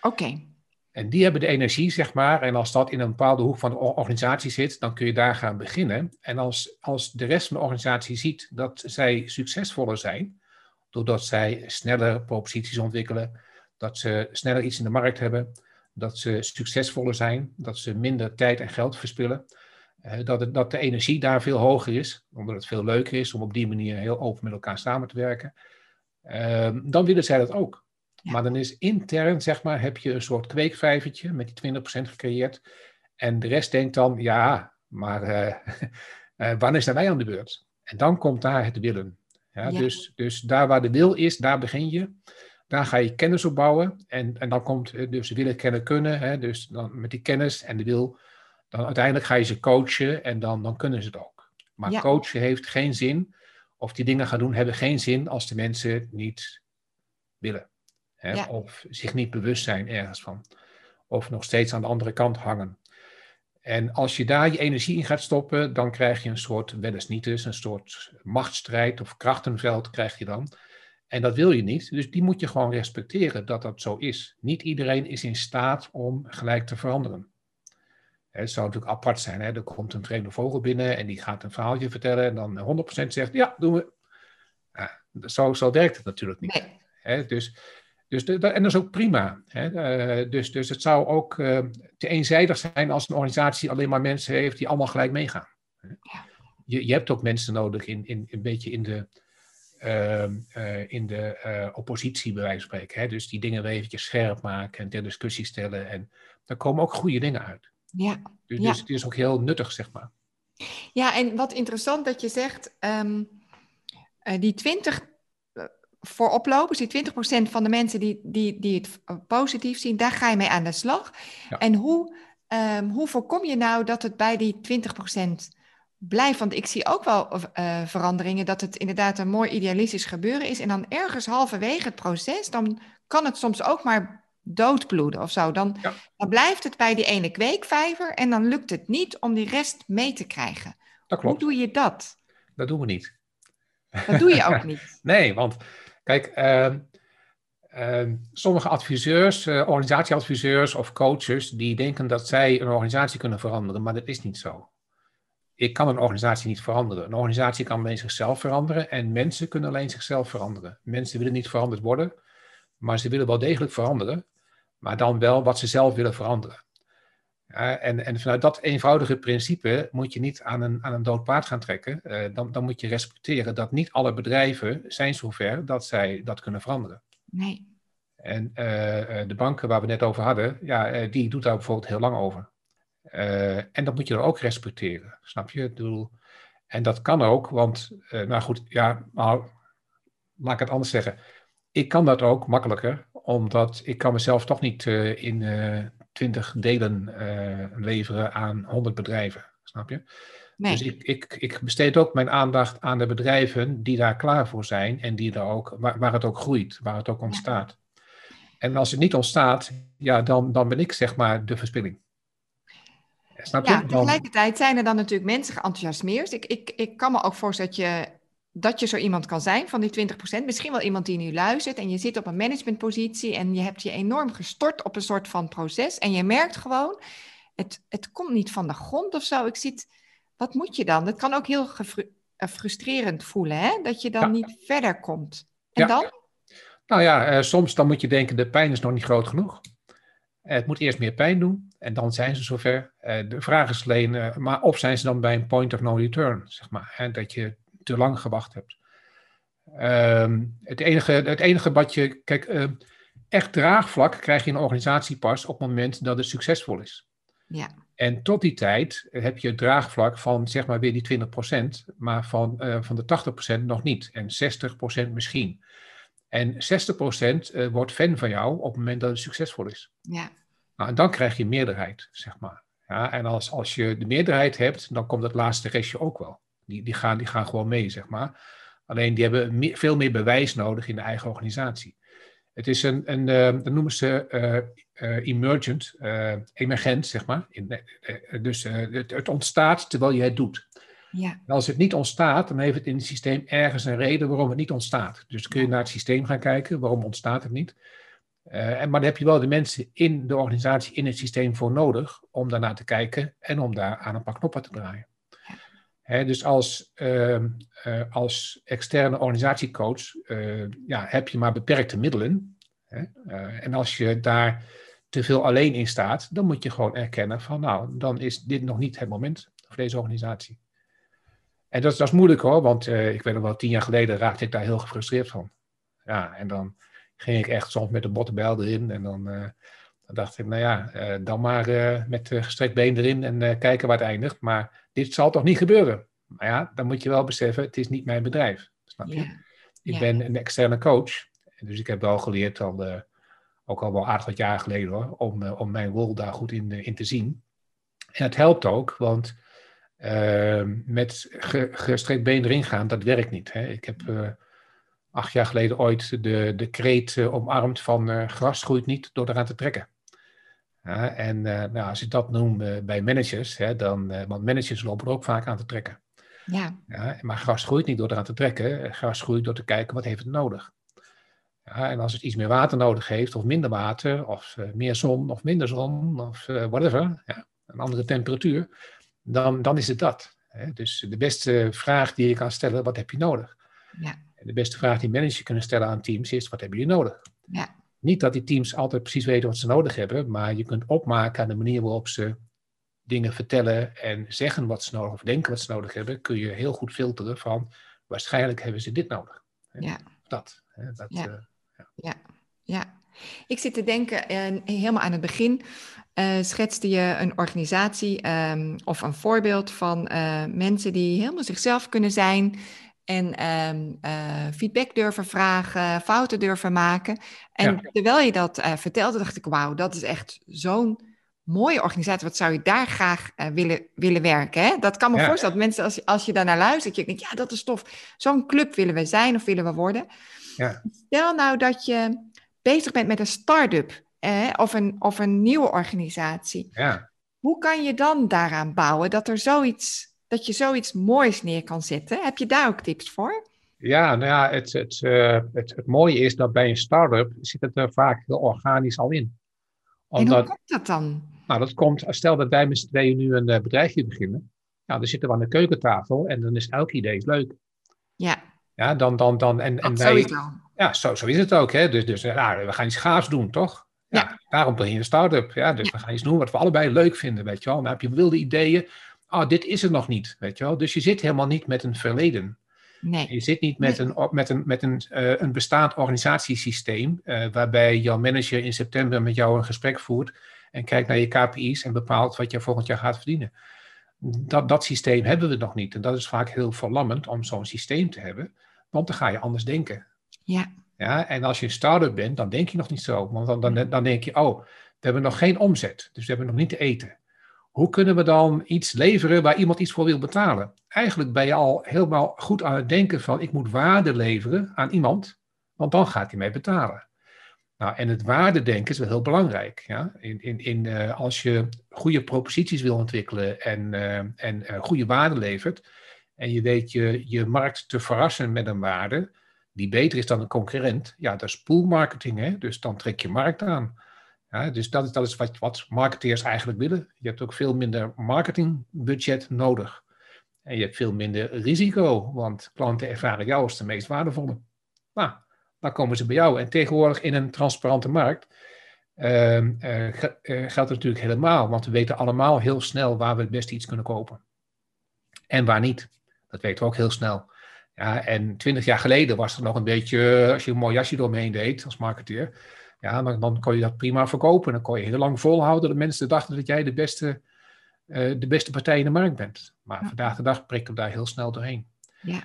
[0.00, 0.46] Okay.
[0.90, 2.42] En die hebben de energie, zeg maar.
[2.42, 5.34] En als dat in een bepaalde hoek van de organisatie zit, dan kun je daar
[5.34, 6.16] gaan beginnen.
[6.20, 10.40] En als, als de rest van de organisatie ziet dat zij succesvoller zijn,
[10.90, 13.40] doordat zij sneller proposities ontwikkelen,
[13.76, 15.52] dat ze sneller iets in de markt hebben,
[15.92, 19.44] dat ze succesvoller zijn, dat ze minder tijd en geld verspillen,
[20.24, 23.42] dat, het, dat de energie daar veel hoger is, omdat het veel leuker is om
[23.42, 25.54] op die manier heel open met elkaar samen te werken.
[26.24, 27.84] Uh, dan willen zij dat ook.
[28.14, 28.32] Ja.
[28.32, 32.62] Maar dan is intern, zeg maar, heb je een soort kweekvijvertje met die 20% gecreëerd.
[33.16, 35.54] En de rest denkt dan, ja, maar uh,
[36.36, 37.66] uh, wanneer zijn wij aan de beurt?
[37.82, 39.18] En dan komt daar het willen.
[39.52, 39.78] Ja, ja.
[39.78, 42.10] Dus, dus daar waar de wil is, daar begin je.
[42.66, 44.04] Daar ga je kennis op bouwen.
[44.06, 46.18] En, en dan komt eh, dus willen, kennen, kunnen.
[46.18, 48.18] Hè, dus dan met die kennis en de wil
[48.68, 51.52] dan uiteindelijk ga je ze coachen en dan, dan kunnen ze het ook.
[51.74, 52.00] Maar ja.
[52.00, 53.34] coachen heeft geen zin,
[53.76, 56.62] of die dingen gaan doen hebben geen zin als de mensen niet
[57.38, 57.68] willen.
[58.14, 58.32] Hè?
[58.32, 58.46] Ja.
[58.46, 60.44] Of zich niet bewust zijn ergens van.
[61.06, 62.78] Of nog steeds aan de andere kant hangen.
[63.60, 66.94] En als je daar je energie in gaat stoppen, dan krijg je een soort, wel
[66.94, 70.48] eens niet dus, een soort machtsstrijd of krachtenveld krijg je dan.
[71.06, 71.90] En dat wil je niet.
[71.90, 74.36] Dus die moet je gewoon respecteren dat dat zo is.
[74.40, 77.32] Niet iedereen is in staat om gelijk te veranderen.
[78.30, 79.40] Het zou natuurlijk apart zijn.
[79.40, 79.52] Hè?
[79.52, 82.24] Er komt een vreemde vogel binnen en die gaat een verhaaltje vertellen.
[82.24, 83.92] En dan 100% zegt: Ja, doen we.
[84.72, 86.52] Ja, zo, zo werkt het natuurlijk niet.
[86.52, 86.80] Nee.
[87.02, 87.24] Hè?
[87.24, 87.58] Dus,
[88.08, 89.42] dus de, en dat is ook prima.
[89.46, 89.70] Hè?
[90.20, 91.58] Uh, dus, dus het zou ook uh,
[91.96, 95.48] te eenzijdig zijn als een organisatie alleen maar mensen heeft die allemaal gelijk meegaan.
[95.80, 96.26] Ja.
[96.64, 99.08] Je, je hebt ook mensen nodig in, in, een beetje in de
[99.78, 103.00] Ehm, eh, in de uh, oppositie, bij wijze van spreken.
[103.00, 103.06] Hè?
[103.06, 105.88] Dus die dingen weer eventjes scherp maken en ter discussie stellen.
[105.88, 106.10] En
[106.44, 107.70] daar komen ook goede dingen uit.
[107.92, 108.22] Ja.
[108.46, 110.10] Dus, dus het is ook heel nuttig, zeg maar.
[110.92, 113.28] Ja, en wat interessant dat je zegt, um,
[114.22, 115.06] uh, die 20
[116.00, 117.04] voor oplopers, die
[117.46, 120.64] 20% van de mensen die, die, die het positief zien, daar ga je mee aan
[120.64, 121.12] de slag.
[121.48, 121.58] Ja.
[121.58, 122.16] En hoe,
[122.48, 125.56] um, hoe voorkom je nou dat het bij die 20%
[125.98, 126.38] blijf.
[126.38, 130.60] Want ik zie ook wel uh, veranderingen dat het inderdaad een mooi idealistisch gebeuren is.
[130.60, 135.52] En dan ergens halverwege het proces, dan kan het soms ook maar doodbloeden of zo.
[135.52, 135.76] Dan,
[136.16, 139.84] dan blijft het bij die ene kweekvijver en dan lukt het niet om die rest
[139.86, 140.76] mee te krijgen.
[141.06, 141.40] Dat klopt.
[141.40, 142.16] Hoe doe je dat?
[142.54, 143.16] Dat doen we niet.
[144.06, 144.98] Dat doe je ook niet.
[145.02, 145.56] nee, want
[146.04, 146.74] kijk, uh,
[147.70, 153.82] uh, sommige adviseurs, uh, organisatieadviseurs of coaches, die denken dat zij een organisatie kunnen veranderen,
[153.82, 154.70] maar dat is niet zo
[155.58, 157.04] ik kan een organisatie niet veranderen.
[157.04, 160.78] Een organisatie kan alleen zichzelf veranderen en mensen kunnen alleen zichzelf veranderen.
[160.82, 162.12] Mensen willen niet veranderd worden,
[162.76, 164.26] maar ze willen wel degelijk veranderen,
[164.78, 166.64] maar dan wel wat ze zelf willen veranderen.
[167.48, 171.24] Ja, en, en, vanuit dat eenvoudige principe moet je niet aan een, aan een dood
[171.24, 172.00] paard gaan trekken.
[172.02, 176.40] Uh, dan, dan moet je respecteren dat niet alle bedrijven zijn zover dat zij dat
[176.40, 177.02] kunnen veranderen.
[177.24, 177.76] Nee.
[178.16, 178.54] En uh,
[179.26, 182.16] de banken waar we net over hadden, ja, uh, die doet daar bijvoorbeeld heel lang
[182.16, 182.50] over.
[183.72, 185.62] En dat moet je dan ook respecteren, snap je?
[185.62, 186.10] Ik bedoel,
[186.66, 189.44] en dat kan ook, want, nou goed, ja, nou,
[190.34, 191.18] laat ik het anders zeggen.
[191.70, 195.44] Ik kan dat ook makkelijker, omdat ik kan mezelf toch niet uh, in
[196.12, 197.14] twintig delen
[197.76, 200.02] leveren aan honderd bedrijven, snap je?
[200.56, 200.72] Nee.
[200.72, 204.64] Dus ik, ik, ik besteed ook mijn aandacht aan de bedrijven die daar klaar voor
[204.64, 207.78] zijn en die daar ook, waar, waar het ook groeit, waar het ook ontstaat.
[207.78, 208.34] Ja.
[208.58, 211.98] En als het niet ontstaat, ja, dan, dan ben ik zeg maar de verspilling.
[213.36, 213.72] Snap je?
[213.72, 216.32] Ja, tegelijkertijd zijn er dan natuurlijk mensen geenthousiasmeerd.
[216.32, 218.17] Ik, ik, ik kan me ook voorstellen dat je,
[218.60, 220.08] dat je zo iemand kan zijn van die
[220.40, 220.44] 20%.
[220.44, 223.82] Misschien wel iemand die nu luistert en je zit op een managementpositie en je hebt
[223.82, 225.98] je enorm gestort op een soort van proces.
[225.98, 227.00] En je merkt gewoon,
[227.54, 229.46] het, het komt niet van de grond of zo.
[229.46, 229.86] Ik zit,
[230.36, 231.04] wat moet je dan?
[231.04, 231.68] Dat kan ook heel
[232.36, 233.80] eh, frustrerend voelen, hè?
[233.82, 234.28] dat je dan ja.
[234.28, 235.48] niet verder komt.
[235.72, 235.88] En ja.
[235.88, 236.12] dan?
[236.86, 239.60] Nou ja, uh, soms dan moet je denken, de pijn is nog niet groot genoeg.
[240.42, 242.92] Het moet eerst meer pijn doen en dan zijn ze zover.
[242.98, 245.80] Eh, de vraag is alleen, eh, maar of zijn ze dan bij een point of
[245.80, 247.56] no return, zeg maar, hè, dat je
[247.94, 248.76] te lang gewacht hebt.
[249.76, 252.64] Ehm, het, enige, het enige wat je, kijk, uh,
[253.28, 257.08] echt draagvlak krijg je in een organisatie pas op het moment dat het succesvol is.
[257.46, 257.68] Ja.
[257.94, 262.24] En tot die tijd heb je het draagvlak van zeg maar weer die 20%, maar
[262.26, 264.08] van, uh, van de 80% nog niet.
[264.12, 264.28] En
[265.06, 265.64] 60% misschien.
[266.28, 266.56] En 60%
[267.54, 269.92] uh, wordt fan van jou op het moment dat het succesvol is.
[270.00, 270.30] Ja.
[270.76, 272.62] Nou, en dan krijg je meerderheid, zeg maar.
[272.86, 276.40] Ja, en als, als je de meerderheid hebt, dan komt het laatste restje ook wel.
[276.68, 278.40] Die, die, gaan, die gaan gewoon mee, zeg maar.
[278.86, 281.96] Alleen die hebben meer, veel meer bewijs nodig in de eigen organisatie.
[282.52, 285.94] Het is een, een uh, dat noemen ze uh, uh, emergent,
[286.52, 287.46] emergent, zeg maar.
[287.48, 287.80] In,
[288.42, 290.68] dus het, het, ontstaat terwijl je het doet.
[291.10, 291.30] Ja.
[291.46, 294.48] En als het niet ontstaat, dan heeft het in het systeem ergens een reden waarom
[294.48, 295.24] het niet ontstaat.
[295.28, 297.74] Dus dan kun je naar het systeem gaan kijken, waarom ontstaat het niet.
[298.52, 301.72] Uh, maar dan heb je wel de mensen in de organisatie, in het systeem voor
[301.72, 305.07] nodig om daarnaar te kijken en om daar aan een paar knoppen te draaien.
[306.08, 307.38] Dus als, uh,
[307.86, 310.02] uh, als externe organisatiecoach
[310.86, 312.58] ja, heb je maar beperkte middelen.
[312.86, 313.02] Hè,
[313.60, 314.64] en als je daar
[315.08, 318.62] te veel alleen in staat, dan moet je gewoon erkennen van nou, dan is dit
[318.62, 320.58] nog niet het moment voor deze organisatie.
[321.68, 324.44] En dat, dat is moeilijk hoor, want ik weet nog wel, tien jaar geleden raakte
[324.44, 325.50] ik daar heel gefrustreerd van.
[326.04, 326.76] Ja, en dan
[327.16, 328.90] ging ik echt soms met de bottenbijl erin.
[328.90, 329.52] En dan,
[330.08, 333.88] dan dacht ik, nou ja, uh, dan maar uh, met gestrekt been erin en kijken
[333.88, 334.40] waar het eindigt.
[334.40, 336.06] Maar dit zal toch niet gebeuren?
[336.26, 338.68] Maar ja, dan moet je wel beseffen, het is niet mijn bedrijf.
[338.84, 339.36] Snap je?
[339.82, 341.12] Ik ben een externe coach.
[341.60, 343.02] Dus ik heb wel geleerd, al,
[343.64, 346.70] ook al wel aardig wat jaar geleden hoor, om, om mijn rol daar goed in,
[346.70, 347.42] in te zien.
[348.12, 349.36] En het helpt ook, want
[350.84, 353.52] met ge, gestrekt been erin gaan, dat werkt niet.
[353.52, 353.66] Hè?
[353.66, 354.02] Ik heb
[355.10, 359.54] acht jaar geleden ooit de, de kreet omarmd van gras groeit niet door eraan te
[359.54, 359.88] trekken.
[360.88, 365.06] Ja, en uh, nou, als ik dat noem bij managers, hè, dan, want managers lopen
[365.06, 366.00] er ook vaak aan te trekken.
[366.44, 366.78] Ja.
[366.86, 367.18] ja.
[367.20, 368.94] Maar gras groeit niet door eraan te trekken.
[368.94, 370.72] Gras groeit door te kijken wat heeft het nodig.
[371.64, 374.94] Ja, en als het iets meer water nodig heeft, of minder water, of uh, meer
[374.94, 378.68] zon, of minder zon, of uh, whatever, ja, een andere temperatuur,
[379.22, 380.36] dan, dan is het dat.
[380.48, 380.72] Hè?
[380.72, 383.56] Dus de beste vraag die je kan stellen, wat heb je nodig?
[384.00, 384.10] Ja.
[384.34, 387.22] En de beste vraag die managers kunnen stellen aan teams is, wat hebben jullie nodig?
[387.50, 387.76] Ja.
[387.98, 391.42] Niet dat die teams altijd precies weten wat ze nodig hebben, maar je kunt opmaken
[391.42, 392.36] aan de manier waarop ze
[393.02, 396.48] dingen vertellen en zeggen wat ze nodig of denken wat ze nodig hebben, kun je
[396.48, 397.72] heel goed filteren van
[398.06, 399.44] waarschijnlijk hebben ze dit nodig.
[399.68, 399.80] Hè?
[399.80, 399.98] Ja.
[400.28, 400.62] Dat.
[400.68, 400.92] Hè?
[400.92, 401.26] dat Ja.
[401.76, 402.14] eh, Ja,
[402.62, 403.00] ja.
[403.46, 405.62] Ik zit te denken, eh, helemaal aan het begin
[406.14, 411.88] eh, schetste je een organisatie ehm, of een voorbeeld van eh, mensen die helemaal zichzelf
[411.88, 412.58] kunnen zijn
[413.08, 417.20] en ehm, eh, feedback durven vragen, fouten durven maken.
[417.52, 417.90] En Ja.
[417.92, 420.98] terwijl je dat eh, vertelde, dacht ik, wauw, dat is echt zo'n
[421.42, 422.26] mooie organisatie.
[422.28, 424.62] Wat zou je daar graag eh, willen, willen werken?
[424.62, 424.76] Hè?
[424.80, 425.26] Dat kan me Ja.
[425.26, 428.14] voorstellen dat mensen, als, als je daarnaar luistert, je denkt, ja, dat is tof.
[428.16, 430.06] Zo'n club willen we zijn of willen we worden.
[430.56, 430.82] Ja.
[431.06, 432.28] Stel nou dat je
[432.62, 436.68] bezig bent met een start-up eh, of, een, of een nieuwe organisatie.
[436.72, 437.10] ja.
[437.38, 441.82] Hoe kan je dan daaraan bouwen dat, er zoiets, dat je zoiets moois neer kan
[441.82, 442.22] zetten?
[442.22, 443.46] Heb je daar ook tips voor?
[443.76, 447.60] Ja, nou ja, het, het, eh, het, het mooie is dat bij een start-up zit
[447.60, 449.38] het er vaak heel organisch al in.
[450.08, 451.22] En hoe komt dat dan?
[451.46, 454.52] nou, dat komt, stel dat wij met z'n tweeën nu een eh, bedrijfje beginnen.
[454.86, 457.54] Nou, dan zitten we aan de keukentafel en dan is elk idee leuk.
[458.14, 458.42] Ja,
[458.74, 460.26] Ja, dan, dan, dan, en, en wij,
[460.74, 461.72] ja, zo, zo is het ook.
[461.72, 461.88] Hè?
[461.88, 463.86] Dus, dus nou, we gaan iets gaafs doen, toch?
[464.08, 464.38] Ja, Ja.
[464.48, 465.52] Daarom begin je een start-up.
[465.52, 467.82] Ja, dus we gaan iets doen wat we allebei leuk vinden, weet je wel.
[467.82, 468.88] Dan heb je wilde ideeën.
[469.28, 470.76] Oh, dit is er nog niet, weet je wel.
[470.76, 472.58] Dus je zit helemaal niet met een verleden.
[473.00, 473.32] Nee.
[473.32, 477.98] Je zit niet met een, met een, met een, eh, een bestaand organisatiesysteem, eh, waarbij
[477.98, 480.32] jouw manager in september met jou een gesprek voert
[480.70, 483.52] en kijkt naar je KPI's en bepaalt wat je volgend jaar gaat verdienen.
[484.18, 485.94] Dat, dat systeem hebben we nog niet.
[485.94, 488.52] En dat is vaak heel verlammend om zo'n systeem te hebben,
[488.90, 490.06] want dan ga je anders denken.
[490.42, 493.28] Ja, Ja, en als je een start-up bent, dan denk je nog niet zo.
[493.32, 494.66] Want dan, dan, dan denk je, oh, we
[495.00, 497.17] hebben nog geen omzet, dus we hebben nog niet te eten.
[497.78, 500.72] Hoe kunnen we dan iets leveren waar iemand iets voor wil betalen?
[500.88, 504.90] Eigenlijk ben je al helemaal goed aan het denken van, ik moet waarde leveren aan
[504.90, 505.40] iemand,
[505.74, 507.08] want dan gaat hij mij betalen.
[507.76, 509.84] Nou, en het waardedenken is wel heel belangrijk.
[509.86, 510.12] Ja?
[510.20, 515.06] In, in, in, eh, als je goede proposities wil ontwikkelen en, eh, en eh, goede
[515.06, 515.88] waarde levert,
[516.34, 519.30] en je weet je, je markt te verrassen met een waarde,
[519.72, 522.38] die beter is dan een concurrent, ja, dat is poolmarketing.
[522.38, 522.58] Hè?
[522.58, 523.94] Dus dan trek je markt aan.
[524.50, 527.08] Ja, dus dat is, dat wat, wat marketeers eigenlijk willen.
[527.14, 530.02] Je hebt ook veel minder marketingbudget nodig.
[530.62, 534.58] En je hebt veel minder risico, want klanten ervaren jou als de meest waardevolle.
[535.14, 535.32] Nou,
[535.80, 536.60] dan komen ze bij jou.
[536.60, 538.46] En tegenwoordig in een transparante markt
[539.14, 543.42] ehm, eh, eh, geldt het natuurlijk helemaal, want we weten allemaal heel snel waar we
[543.42, 544.40] het beste iets kunnen kopen.
[545.46, 546.08] En waar niet.
[546.48, 547.50] Dat weten we ook heel snel.
[547.94, 550.94] Ja, en twintig jaar geleden was er nog een beetje, eh, als je een mooi
[550.94, 552.58] jasje doorheen deed als marketeer,
[553.00, 554.72] ja, dan, dan kon je dat prima verkopen.
[554.72, 557.40] Dan kon je heel lang volhouden dat mensen dachten dat jij de beste,
[558.06, 559.74] eh, de beste partij in de markt bent.
[559.82, 560.06] Maar Ja.
[560.06, 561.86] vandaag de dag prikken we daar heel snel doorheen.
[562.22, 562.40] ja, En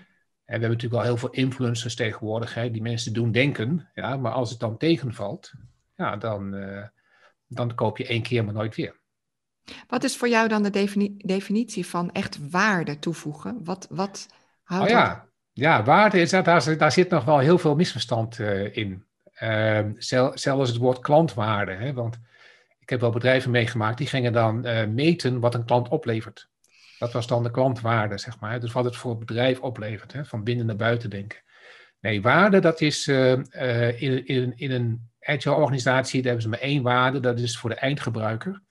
[0.45, 4.31] we hebben natuurlijk wel heel veel influencers tegenwoordig, hè, die mensen doen denken, ja, maar
[4.31, 5.51] als het dan tegenvalt,
[5.95, 6.83] ja, dan, eh,
[7.47, 9.01] dan koop je één keer, maar nooit weer.
[9.87, 13.63] Wat is voor jou dan de defini- definitie van echt waarde toevoegen?
[13.63, 14.27] Wat, wat
[14.63, 15.05] houdt Oh dat?
[15.05, 18.75] ja, ja waarde is dat, daar, zit- daar zit nog wel heel veel misverstand eh,
[18.77, 19.05] in.
[19.43, 21.71] Ehm, zel- zelfs het woord klantwaarde.
[21.71, 22.19] Hè, want
[22.79, 26.49] ik heb wel bedrijven meegemaakt die gingen dan eh, meten wat een klant oplevert.
[26.99, 28.59] Dat was dan de klantwaarde, zeg maar.
[28.59, 31.39] Dus wat het voor het bedrijf oplevert, hè, van binnen naar buiten denken.
[31.99, 36.49] Nee, waarde, dat is eh, eh, in, in, in een agile organisatie, daar hebben ze
[36.49, 38.61] maar één waarde, dat is voor de eindgebruiker.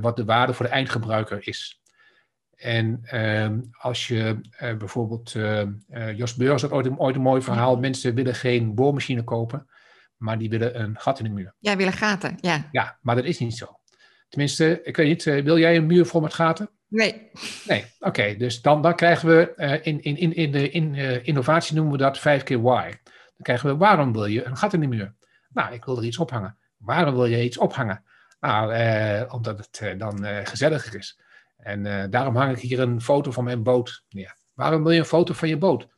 [0.00, 1.80] Wat de waarde voor de eindgebruiker is.
[2.64, 7.22] En ehm, als je eh, bijvoorbeeld, eh, eh, Jos Beurs had ooit, een- ooit een
[7.22, 9.66] mooi verhaal, mensen willen geen boormachine kopen,
[10.16, 11.54] maar die willen een gat in de muur.
[11.58, 12.36] Ja, willen gaten.
[12.40, 12.68] Ja.
[12.72, 13.78] Ja, maar dat is niet zo.
[14.28, 16.70] Tenminste, ik weet niet, wil jij een muur vol met gaten?
[16.88, 17.30] Nee.
[17.66, 18.34] Nee, oké.
[18.36, 22.18] dus dan, dan krijgen we, in, in, in, in de in, innovatie noemen we dat
[22.18, 22.90] vijf keer why.
[23.04, 25.14] Dan krijgen we, waarom wil je een gat in de muur?
[25.48, 26.58] Nou, ik wil er iets ophangen.
[26.76, 28.04] Waarom wil je iets ophangen?
[28.40, 28.74] Nou,
[29.30, 31.20] omdat het dan gezelliger is.
[31.64, 34.36] En eh, daarom hang ik hier een foto van mijn boot neer.
[34.54, 35.88] Waarom wil je een foto van je boot?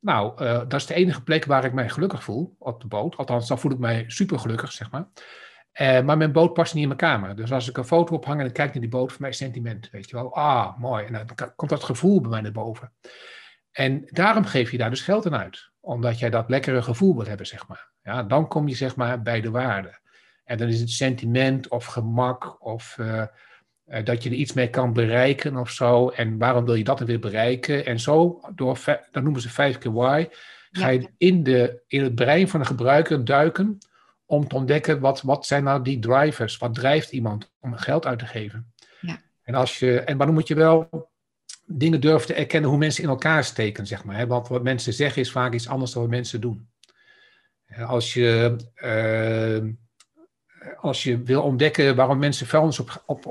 [0.00, 3.16] Nou, eh, dat is de enige plek waar ik mij gelukkig voel op de boot.
[3.16, 5.08] Althans, dan voel ik mij super gelukkig, zeg maar.
[5.72, 7.36] Eh, maar mijn boot past niet in mijn kamer.
[7.36, 9.90] Dus als ik een foto ophang en ik kijk naar die boot, voor mij sentiment,
[9.90, 10.34] weet je wel.
[10.34, 11.04] Ah, mooi.
[11.04, 12.92] En dan komt dat gevoel bij mij naar boven.
[13.70, 15.70] En daarom geef je daar dus geld aan uit.
[15.80, 17.90] Omdat jij dat lekkere gevoel wil hebben, zeg maar.
[18.02, 19.98] Ja, dan kom je zeg maar bij de waarde.
[20.44, 22.98] En dan is het sentiment of gemak of
[23.90, 26.08] eh, dat je er iets mee kan bereiken of zo.
[26.08, 27.86] En waarom wil je dat dan weer bereiken?
[27.86, 28.78] En zo, door,
[29.10, 30.26] dat noemen ze vijf keer why,
[30.72, 33.78] Ga je in, de, in het brein van de gebruiker duiken
[34.26, 36.58] om te ontdekken wat, wat zijn nou die drivers?
[36.58, 38.72] Wat drijft iemand om geld uit te geven?
[39.00, 39.20] Ja.
[39.42, 41.08] En, als je, en maar dan moet je wel
[41.66, 44.16] dingen durven te erkennen hoe mensen in elkaar steken, zeg maar.
[44.16, 44.26] Hè?
[44.26, 46.68] Want wat mensen zeggen is vaak iets anders dan wat mensen doen.
[47.86, 49.72] Als je, uh,
[50.80, 53.26] als je wil ontdekken waarom mensen vuilnis op, op,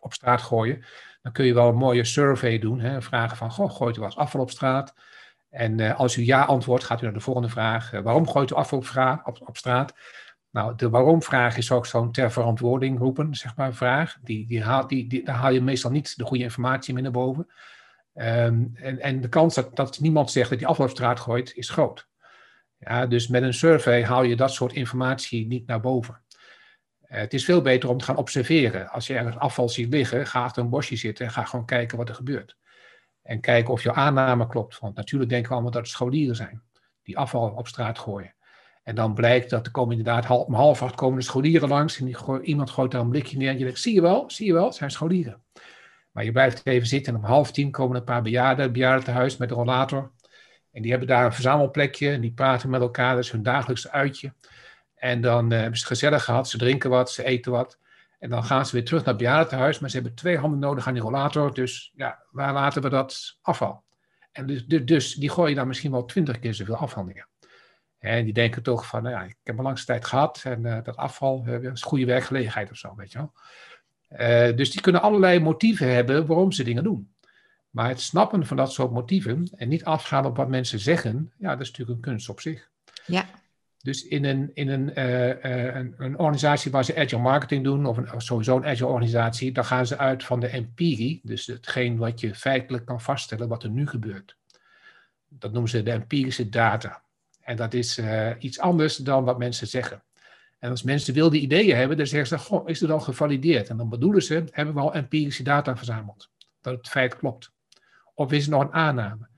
[0.00, 0.84] op, straat gooien,
[1.22, 2.80] dan kun je wel een mooie survey doen.
[2.80, 3.02] Hè?
[3.02, 4.94] Vragen van, goh, gooit u wel eens afval op straat?
[5.50, 7.92] En uh, als u ja antwoordt, gaat u naar de volgende vraag.
[7.92, 8.78] Uh, waarom gooit u afval
[9.24, 9.94] op, straat?
[10.50, 14.16] Nou, de waarom-vraag is ook zo'n ter verantwoording roepen, zeg maar, vraag.
[14.22, 17.12] Die, die haal, die, die, daar haal je meestal niet de goede informatie mee naar
[17.12, 17.46] boven.
[18.14, 21.54] Um, en, en de kans dat, dat niemand zegt dat die afval op straat gooit,
[21.54, 22.08] is groot.
[22.78, 26.22] Ja, dus met een survey haal je dat soort informatie niet naar boven.
[27.10, 28.88] Uh, het is veel beter om te gaan observeren.
[28.88, 31.98] Als je ergens afval ziet liggen, ga achter een bosje zitten en ga gewoon kijken
[31.98, 32.56] wat er gebeurt.
[33.22, 34.78] En kijken of je aanname klopt.
[34.78, 36.62] Want natuurlijk denken we allemaal dat het scholieren zijn
[37.02, 38.34] die afval op straat gooien.
[38.82, 42.00] En dan blijkt dat er komen inderdaad om half acht komen de scholieren langs.
[42.00, 43.48] En iemand gooit daar een blikje neer.
[43.48, 45.42] En je denkt, zie je wel, zie je wel, het zijn scholieren.
[46.10, 49.50] Maar je blijft even zitten en om half tien komen een paar bejaarden, bejaardentehuis met
[49.50, 50.12] een rollator.
[50.72, 53.14] En die hebben daar een verzamelplekje en die praten met elkaar.
[53.14, 54.32] Dat is hun dagelijkse uitje.
[55.04, 57.78] En dan uh, hebben ze het gezellig gehad, ze drinken wat, ze eten wat.
[58.18, 59.78] En dan gaan ze weer terug naar bejaardentehuis.
[59.78, 61.54] Maar ze hebben twee handen nodig aan die rollator.
[61.54, 63.84] Dus ja, waar laten we dat afval?
[64.32, 67.28] En dus, dus, dus die gooien dan misschien wel twintig keer zoveel afval neer.
[67.98, 70.78] En die denken toch van, nou ja, ik heb een langste tijd gehad en uh,
[70.82, 73.32] dat afval uh, is goede werkgelegenheid of zo, weet je wel.
[74.54, 77.14] Dus die kunnen allerlei motieven hebben waarom ze dingen doen.
[77.70, 81.50] Maar het snappen van dat soort motieven en niet afgaan op wat mensen zeggen, ja,
[81.50, 82.70] dat is natuurlijk een kunst op zich.
[83.06, 83.24] Ja.
[83.84, 85.00] Dus in een, in een,
[85.76, 89.64] een, een, organisatie waar ze agile marketing doen, of een, sowieso een agile organisatie, dan
[89.64, 93.70] gaan ze uit van de empirie, dus hetgeen wat je feitelijk kan vaststellen wat er
[93.70, 94.36] nu gebeurt.
[95.28, 97.02] Dat noemen ze de empirische data.
[97.40, 100.02] En dat is uh, iets anders dan wat mensen zeggen.
[100.58, 103.68] En als mensen wilde ideeën hebben, dan zeggen ze, goh, is het al gevalideerd?
[103.68, 106.30] En dan bedoelen ze, hebben we al empirische data verzameld?
[106.60, 107.52] Dat het feit klopt.
[108.14, 109.28] Of is het nog een aanname?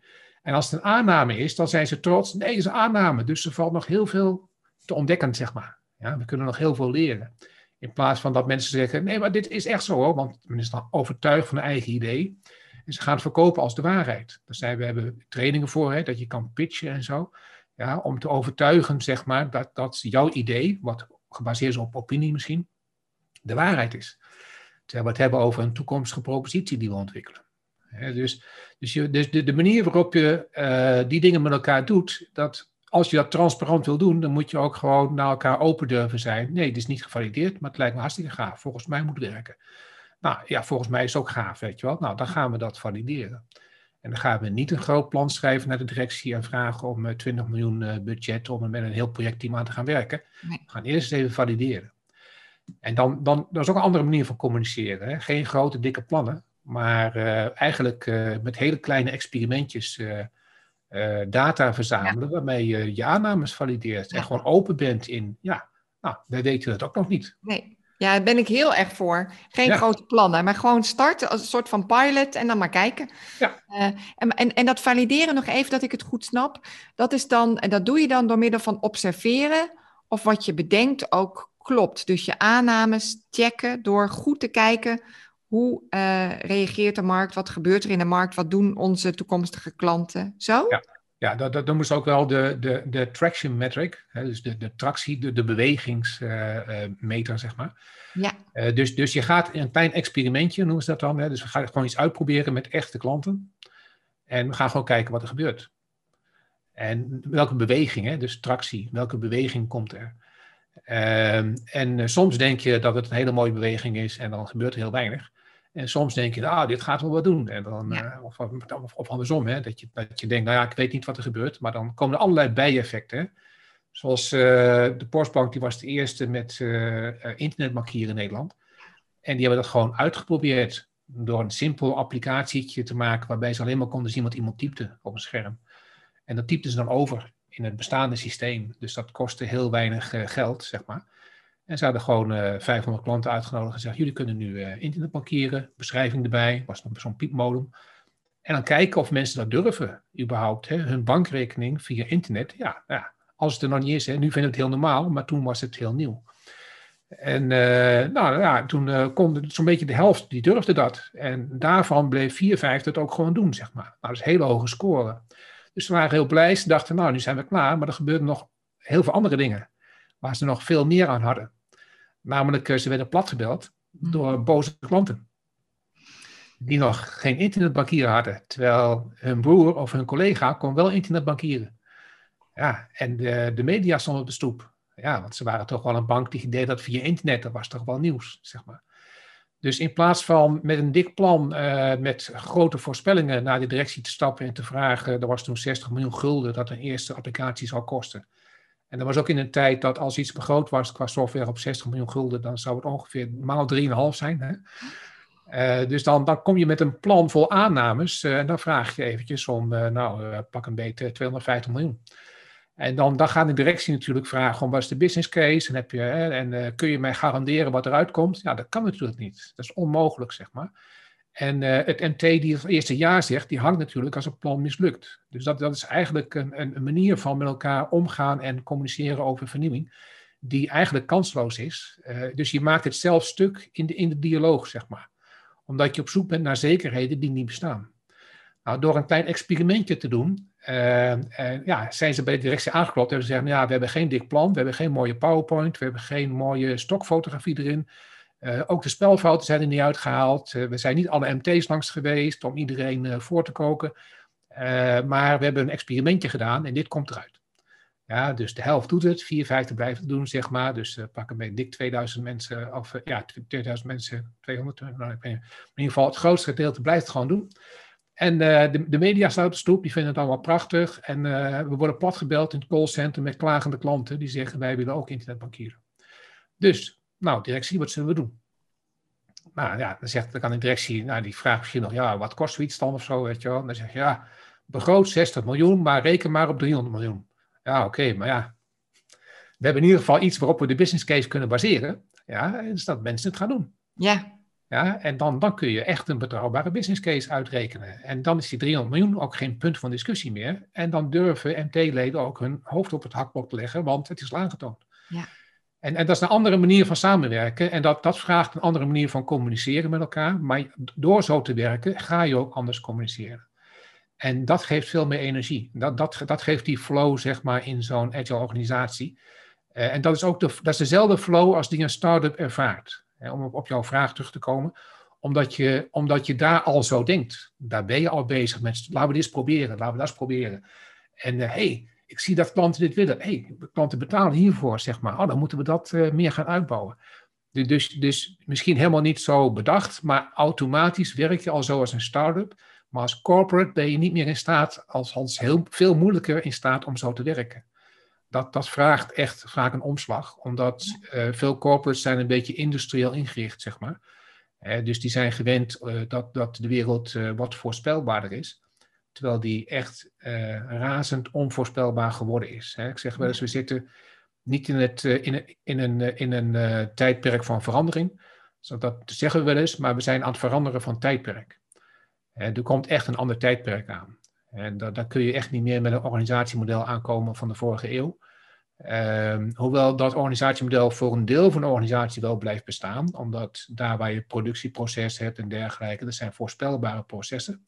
[0.47, 3.25] En als het een aanname is, dan zijn ze trots, nee, het is een aanname.
[3.25, 4.51] Dus er valt nog heel veel
[4.85, 5.79] te ontdekken, zeg maar.
[5.99, 7.37] Ja, we kunnen nog heel veel leren.
[7.79, 10.59] In plaats van dat mensen zeggen, nee, maar dit is echt zo hoor, want men
[10.59, 12.41] is dan overtuigd van een eigen idee.
[12.85, 14.41] En ze gaan het verkopen als de waarheid.
[14.45, 17.31] Daar zijn, we hebben trainingen voor, hè, dat je kan pitchen en zo.
[17.75, 22.33] Ja, om te overtuigen, zeg maar, dat, dat jouw idee, wat gebaseerd is op opinie
[22.33, 22.69] misschien,
[23.43, 24.19] de waarheid is.
[24.85, 27.46] Terwijl we het hebben over een toekomstige propositie die we ontwikkelen.
[27.99, 28.43] Dus
[28.79, 32.71] dus, je, dus de, de manier waarop je uh, die dingen met elkaar doet, dat
[32.85, 36.19] als je dat transparant wil doen, dan moet je ook gewoon naar elkaar open durven
[36.19, 36.53] zijn.
[36.53, 38.61] Nee, het is niet gevalideerd, maar het lijkt me hartstikke gaaf.
[38.61, 39.57] Volgens mij moet het werken.
[40.21, 41.97] Nou ja, volgens mij is het ook gaaf, weet je wel.
[42.01, 43.45] Nou, dan gaan we dat valideren.
[44.01, 47.17] En dan gaan we niet een groot plan schrijven naar de directie en vragen om
[47.17, 50.23] 20 eh, miljoen uh, budget om er met een heel projectteam aan te gaan werken.
[50.41, 51.93] We gaan eerst even valideren.
[52.81, 55.09] En dan, dan dat is ook een andere manier van communiceren.
[55.09, 55.21] Hè?
[55.21, 60.01] Geen grote, dikke plannen, maar uh, eigenlijk uh, met hele kleine experimentjes
[61.29, 64.13] data verzamelen, waarmee je je aannames valideert.
[64.13, 65.69] En gewoon open bent in, ja,
[66.01, 67.37] nou, wij weten het ook nog niet.
[67.41, 67.75] Nee.
[67.99, 69.33] Ja, daar ben ik heel erg voor.
[69.49, 73.11] Geen grote plannen, maar gewoon starten als een soort van pilot en dan maar kijken.
[73.39, 73.63] Ja.
[74.17, 76.67] En, en, en dat valideren nog even, dat ik het goed snap.
[76.95, 79.71] Dat is dan, en dat doe je dan door middel van observeren
[80.09, 82.07] of wat je bedenkt ook klopt.
[82.07, 85.03] Dus je aannames checken door goed te kijken
[85.47, 89.75] hoe uh, reageert de markt, wat gebeurt er in de markt, wat doen onze toekomstige
[89.75, 90.35] klanten.
[90.39, 90.67] Zo?
[90.69, 90.83] Ja.
[91.19, 94.57] Ja, dat, dat noemen ze ook wel de, de, de traction metric, hè, dus de,
[94.57, 97.73] de tractie, de, de bewegingsmeter, uh, zeg maar.
[98.13, 98.33] Ja.
[98.55, 101.19] Uh, dus, dus je gaat een klein experimentje, noemen ze dat dan.
[101.19, 103.55] Hè, dus we gaan gewoon iets uitproberen met echte klanten.
[104.25, 105.71] En we gaan gewoon kijken wat er gebeurt.
[106.73, 110.15] En welke beweging, hè, dus tractie, welke beweging komt er?
[110.87, 111.37] Uh,
[111.75, 114.75] en uh, soms denk je dat het een hele mooie beweging is en dan gebeurt
[114.75, 115.31] er heel weinig.
[115.77, 117.49] En soms denk je, ah, dit gaat wel wat doen.
[117.49, 120.65] En dan, uh, of, of, of, andersom, hè, dat, je, dat je denkt, nou ja,
[120.71, 121.61] ik weet niet wat er gebeurt.
[121.61, 123.33] Maar dan komen er allerlei bijeffecten.
[123.91, 124.41] Zoals uh,
[124.99, 128.57] de Postbank, die was de eerste met uh, internetmarkieren in Nederland.
[129.21, 130.89] En die hebben dat gewoon uitgeprobeerd.
[131.05, 134.99] Door een simpel applicatietje te maken waarbij ze alleen maar konden zien wat iemand typte
[135.03, 135.59] op een scherm.
[136.25, 138.75] En dat typten ze dan over in het bestaande systeem.
[138.79, 141.05] Dus dat kostte heel weinig geld, zeg maar.
[141.67, 144.83] En ze hadden gewoon uh, eh, 500 klanten uitgenodigd en gezegd: Jullie kunnen nu uh,
[144.83, 147.71] internet bankieren, beschrijving erbij, was nog zo'n piepmodem.
[148.43, 150.69] En dan kijken of mensen dat durven, überhaupt.
[150.69, 152.55] Hè, hun bankrekening via internet.
[152.57, 155.11] Ja, ja, als het er nog niet is, hè, nu vinden we het heel normaal,
[155.11, 156.23] maar toen was het heel nieuw.
[157.09, 161.11] En uh, nou ja, toen uh, kon zo'n beetje de helft, die durfde dat.
[161.13, 163.85] En daarvan bleef 4, 5 het ook gewoon doen, zeg maar.
[163.85, 165.23] Nou, dat is hele hoge score.
[165.73, 166.55] Dus ze waren heel blij.
[166.55, 167.79] Ze dachten, nou, nu zijn we klaar.
[167.79, 169.71] Maar er gebeurden nog heel veel andere dingen.
[170.19, 171.51] Waar ze nog veel meer aan hadden.
[172.27, 175.29] Namelijk, ze werden platgebeld door boze klanten
[176.59, 178.43] die nog geen internetbankier hadden.
[178.47, 181.79] Terwijl hun broer of hun collega kon wel internetbankieren.
[182.55, 184.75] Ja, en de, de media stonden op de stoep.
[184.95, 187.43] Ja, want ze waren toch wel een bank die deed dat via internet.
[187.43, 188.85] Dat was toch wel nieuws, zeg maar.
[189.61, 194.03] Dus in plaats van met een dik plan, uh, met grote voorspellingen naar de directie
[194.03, 197.69] te stappen en te vragen, er was toen 60 miljoen gulden dat een eerste applicatie
[197.69, 198.29] zou kosten.
[198.89, 201.59] En dat was ook in een tijd dat als iets begroot was qua software op
[201.59, 204.41] 60 miljoen gulden, dan zou het ongeveer maal 3,5 zijn.
[204.41, 204.53] Hè?
[205.51, 208.97] Uh, dus dan, dan kom je met een plan vol aannames uh, en dan vraag
[208.97, 212.01] je eventjes om, uh, nou, pak een beetje 250 miljoen.
[212.75, 215.75] En dan, dan gaat de directie natuurlijk vragen om wat is de business case en,
[215.75, 218.41] heb je, en kun je mij garanderen wat eruit komt?
[218.41, 219.53] Ja, dat kan natuurlijk niet.
[219.57, 220.71] Dat is onmogelijk, zeg maar.
[221.39, 225.21] En het MT die het eerste jaar zegt, die hangt natuurlijk als het plan mislukt.
[225.29, 229.49] Dus dat, dat is eigenlijk een, een, manier van met elkaar omgaan en communiceren over
[229.49, 229.95] vernieuwing,
[230.41, 232.01] die eigenlijk kansloos is.
[232.35, 235.11] dus je maakt het zelf stuk in de, in de dialoog, zeg maar
[235.67, 237.91] omdat je op zoek bent naar zekerheden die niet bestaan.
[238.63, 243.13] Nou, door een klein experimentje te doen, uh, ja, zijn ze bij de directie aangeklopt
[243.13, 245.85] en ze zeggen, ja, we hebben geen dik plan, we hebben geen mooie PowerPoint, we
[245.85, 247.89] hebben geen mooie stokfotografie erin.
[248.41, 250.51] Uh, ook de spelfouten zijn er niet uitgehaald.
[250.51, 253.93] we zijn niet alle MT's langs geweest om iedereen voor te koken.
[255.07, 257.41] maar we hebben een experimentje gedaan en dit komt eruit.
[258.07, 260.75] Ja, dus de helft doet het, vier vijfde blijft het doen, zeg maar.
[260.75, 265.43] Dus pakken bij dik 2000 mensen, of ja, 2000 mensen, 200, nou, ik weet niet.
[265.43, 267.51] in ieder geval het grootste gedeelte blijft het gewoon doen.
[268.13, 271.01] En de, de, media staat op de stoep, die vinden het allemaal prachtig.
[271.01, 271.23] En
[271.69, 275.83] we worden platgebeld in het callcenter met klagende klanten die zeggen wij willen ook internetbankieren.
[276.57, 278.41] Dus, nou, directie, wat zullen we doen?
[279.55, 282.35] Nou ja, dan, zegt, dan kan de directie, nou die vraagt misschien nog, ja, wat
[282.35, 283.61] kost zoiets dan of zo, weet je wel.
[283.61, 284.29] En dan zeg je, ja,
[284.65, 287.29] begroot 60 miljoen, maar reken maar op 300 miljoen.
[287.63, 288.55] Ja, oké, maar ja.
[289.59, 292.05] We hebben in ieder geval iets waarop we de business case kunnen baseren.
[292.27, 293.75] Ja, dus dat mensen het gaan doen.
[293.95, 294.35] Ja.
[294.69, 298.03] Ja, en dan, dan kun je echt een betrouwbare business case uitrekenen.
[298.03, 300.69] En dan is die 300 miljoen ook geen punt van discussie meer.
[300.73, 304.35] En dan durven MT-leden ook hun hoofd op het hakblok te leggen, want het is
[304.35, 304.85] aangetoond.
[305.09, 305.29] Ja.
[305.81, 307.71] En, en dat is een andere manier van samenwerken.
[307.71, 310.41] En dat, dat vraagt een andere manier van communiceren met elkaar.
[310.41, 313.47] Maar door zo te werken ga je ook anders communiceren.
[314.17, 315.71] En dat geeft veel meer energie.
[315.73, 319.19] Dat, dat, dat geeft die flow, zeg maar, in zo'n agile organisatie.
[319.73, 323.05] Uh, en dat is ook dat dezelfde flow als die een start-up ervaart.
[323.19, 324.73] Hè, om op, jouw vraag terug te komen.
[325.21, 327.53] Omdat je, omdat je daar al zo denkt.
[327.57, 330.17] Daar ben je al bezig met, laten we dit eens proberen, laten we dat eens
[330.17, 330.65] proberen.
[331.15, 333.21] En hé, uh, hey, ik zie dat klanten dit willen.
[333.21, 335.19] Hey, klanten betalen hiervoor, zeg maar.
[335.19, 336.99] Oh, dan moeten we dat uh, meer gaan uitbouwen.
[337.51, 342.01] Dus, dus misschien helemaal niet zo bedacht, maar automatisch werk je al zo als een
[342.01, 342.55] start-up
[342.89, 346.53] maar als corporate ben je niet meer in staat, als, als heel veel moeilijker in
[346.53, 347.65] staat om zo te werken.
[348.29, 350.85] Dat, dat vraagt echt vaak een omslag, omdat
[351.15, 354.15] uh, veel corporates zijn een beetje industrieel ingericht, zeg maar.
[354.85, 358.63] Dus die zijn gewend uh, dat, dat de wereld wat voorspelbaarder is,
[359.17, 360.11] terwijl die echt
[360.67, 362.73] razend onvoorspelbaar geworden is.
[362.77, 362.89] Hè.
[362.89, 363.89] Ik zeg wel eens, we zitten
[364.43, 368.21] niet in, het, in, een, in een, in een tijdperk van verandering,
[368.79, 371.61] dat zeggen we wel eens, maar we zijn aan het veranderen van tijdperk.
[372.33, 374.19] Er komt echt een ander tijdperk aan.
[374.51, 378.19] En daar kun je echt niet meer met een organisatiemodel aankomen van de vorige eeuw.
[378.79, 383.99] Um, hoewel dat organisatiemodel voor een deel van de organisatie wel blijft bestaan, omdat daar
[383.99, 387.67] waar je productieproces hebt en dergelijke, dat zijn voorspelbare processen.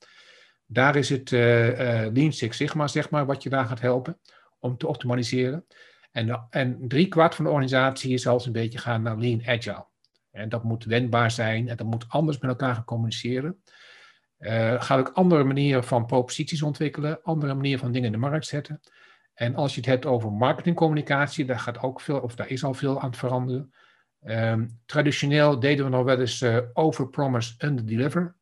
[0.70, 4.18] Daar is het uh, uh, Lean Six Sigma, zeg maar, wat je daar gaat helpen
[4.58, 5.66] om te optimaliseren.
[6.12, 9.86] En, en drie kwart van de organisatie is zelfs een beetje gaan naar Lean Agile.
[10.30, 13.62] En dat moet wendbaar zijn en dat moet anders met elkaar gaan communiceren.
[14.38, 18.46] Uh, gaat ook andere manieren van proposities ontwikkelen, andere manieren van dingen in de markt
[18.46, 18.80] zetten.
[19.34, 22.74] En als je het hebt over marketingcommunicatie, daar gaat ook veel, of daar is al
[22.74, 23.74] veel aan het veranderen.
[24.24, 28.36] Um, traditioneel deden we nog wel eens uh, overpromise, underdeliver.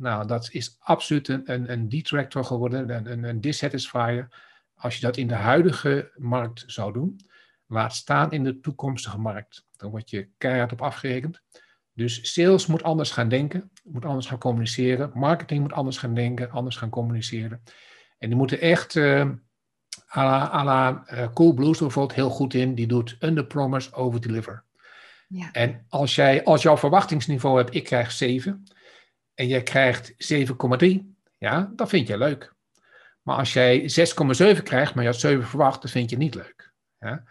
[0.00, 4.28] Nou, dat is absoluut een, een, een detractor geworden, een, een, een dissatisfier.
[4.74, 7.20] Als je dat in de huidige markt zou doen,
[7.66, 9.66] laat staan in de toekomstige markt.
[9.76, 11.40] Dan word je keihard op afgerekend.
[11.92, 15.10] Dus sales moet anders gaan denken, moet anders gaan communiceren.
[15.14, 17.62] Marketing moet anders gaan denken, anders gaan communiceren.
[18.18, 19.20] En die moeten echt, uh,
[20.16, 22.74] à la, à la uh, Cool Blues bijvoorbeeld, heel goed in.
[22.74, 24.64] Die doet under promise, over deliver.
[25.28, 25.52] Ja.
[25.52, 28.64] En als, jij, als jouw verwachtingsniveau hebt, ik krijg 7
[29.40, 30.12] en jij krijgt
[30.82, 30.88] 7,3,
[31.38, 32.54] ja, dan vind je leuk.
[33.22, 33.80] Maar als jij
[34.56, 36.72] 6,7 krijgt, maar je had 7 verwacht, dan vind je niet leuk.
[36.98, 37.24] Ja?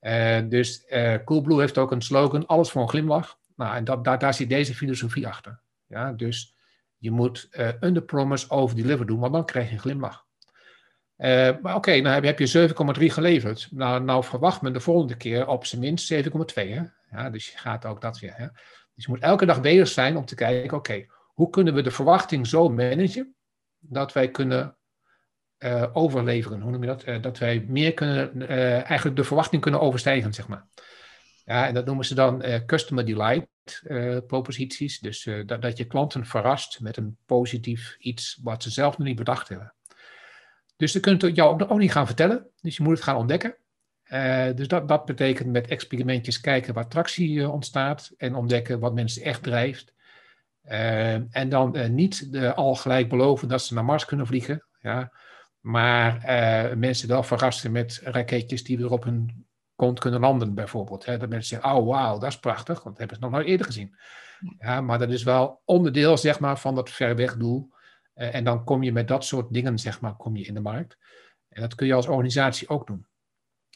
[0.00, 3.38] Uh, dus uh, Coolblue heeft ook een slogan, alles voor een glimlach.
[3.56, 5.60] Nou, en dat, daar, daar zit deze filosofie achter.
[5.86, 6.56] Ja, dus
[6.96, 10.24] je moet uh, under promise, over deliver doen, want dan krijg je een glimlach.
[11.62, 13.68] Maar oké, nou heb je 7,3 geleverd.
[13.70, 16.20] Nou, nou verwacht men de volgende keer op zijn minst 7,2.
[17.10, 18.34] Ja, dus je gaat ook dat weer.
[18.36, 18.46] Hè?
[18.94, 21.90] Dus je moet elke dag bezig zijn om te kijken, oké, hoe kunnen we de
[21.90, 23.34] verwachting zo managen
[23.78, 24.76] dat wij kunnen
[25.58, 26.60] uh, overleveren?
[26.60, 27.06] Hoe noem je dat?
[27.06, 28.48] Uh, dat wij meer kunnen,
[28.84, 30.66] eigenlijk de verwachting kunnen overstijgen, zeg maar.
[31.44, 33.48] Ja, en dat noemen ze dan customer delight
[34.26, 34.98] proposities.
[34.98, 39.16] Dus dat, dat je klanten verrast met een positief iets wat ze zelf nog niet
[39.16, 39.74] bedacht hebben.
[40.76, 42.50] Dus ze kunnen het jou ook niet gaan vertellen.
[42.60, 43.56] Dus je moet het gaan ontdekken.
[44.54, 49.93] Dus dat, betekent met experimentjes kijken waar tractie ontstaat en ontdekken wat mensen echt drijft.
[50.68, 55.12] Uh, en dan niet de, al gelijk beloven dat ze naar Mars kunnen vliegen, ja,
[55.60, 56.22] maar
[56.78, 59.46] mensen wel verrassen met raketjes die weer op hun
[59.76, 61.04] kont kunnen landen, bijvoorbeeld.
[61.04, 61.18] Hè.
[61.18, 63.66] Dat mensen zeggen: Oh, wauw, dat is prachtig, want dat hebben ze nog nooit eerder
[63.66, 63.96] gezien.
[64.58, 67.72] Ja, maar dat is wel onderdeel zeg maar, van dat ver weg doel.
[68.14, 70.60] Uh, en dan kom je met dat soort dingen, zeg maar, kom je in de
[70.60, 70.98] markt.
[71.48, 73.06] En dat kun je als organisatie ook doen.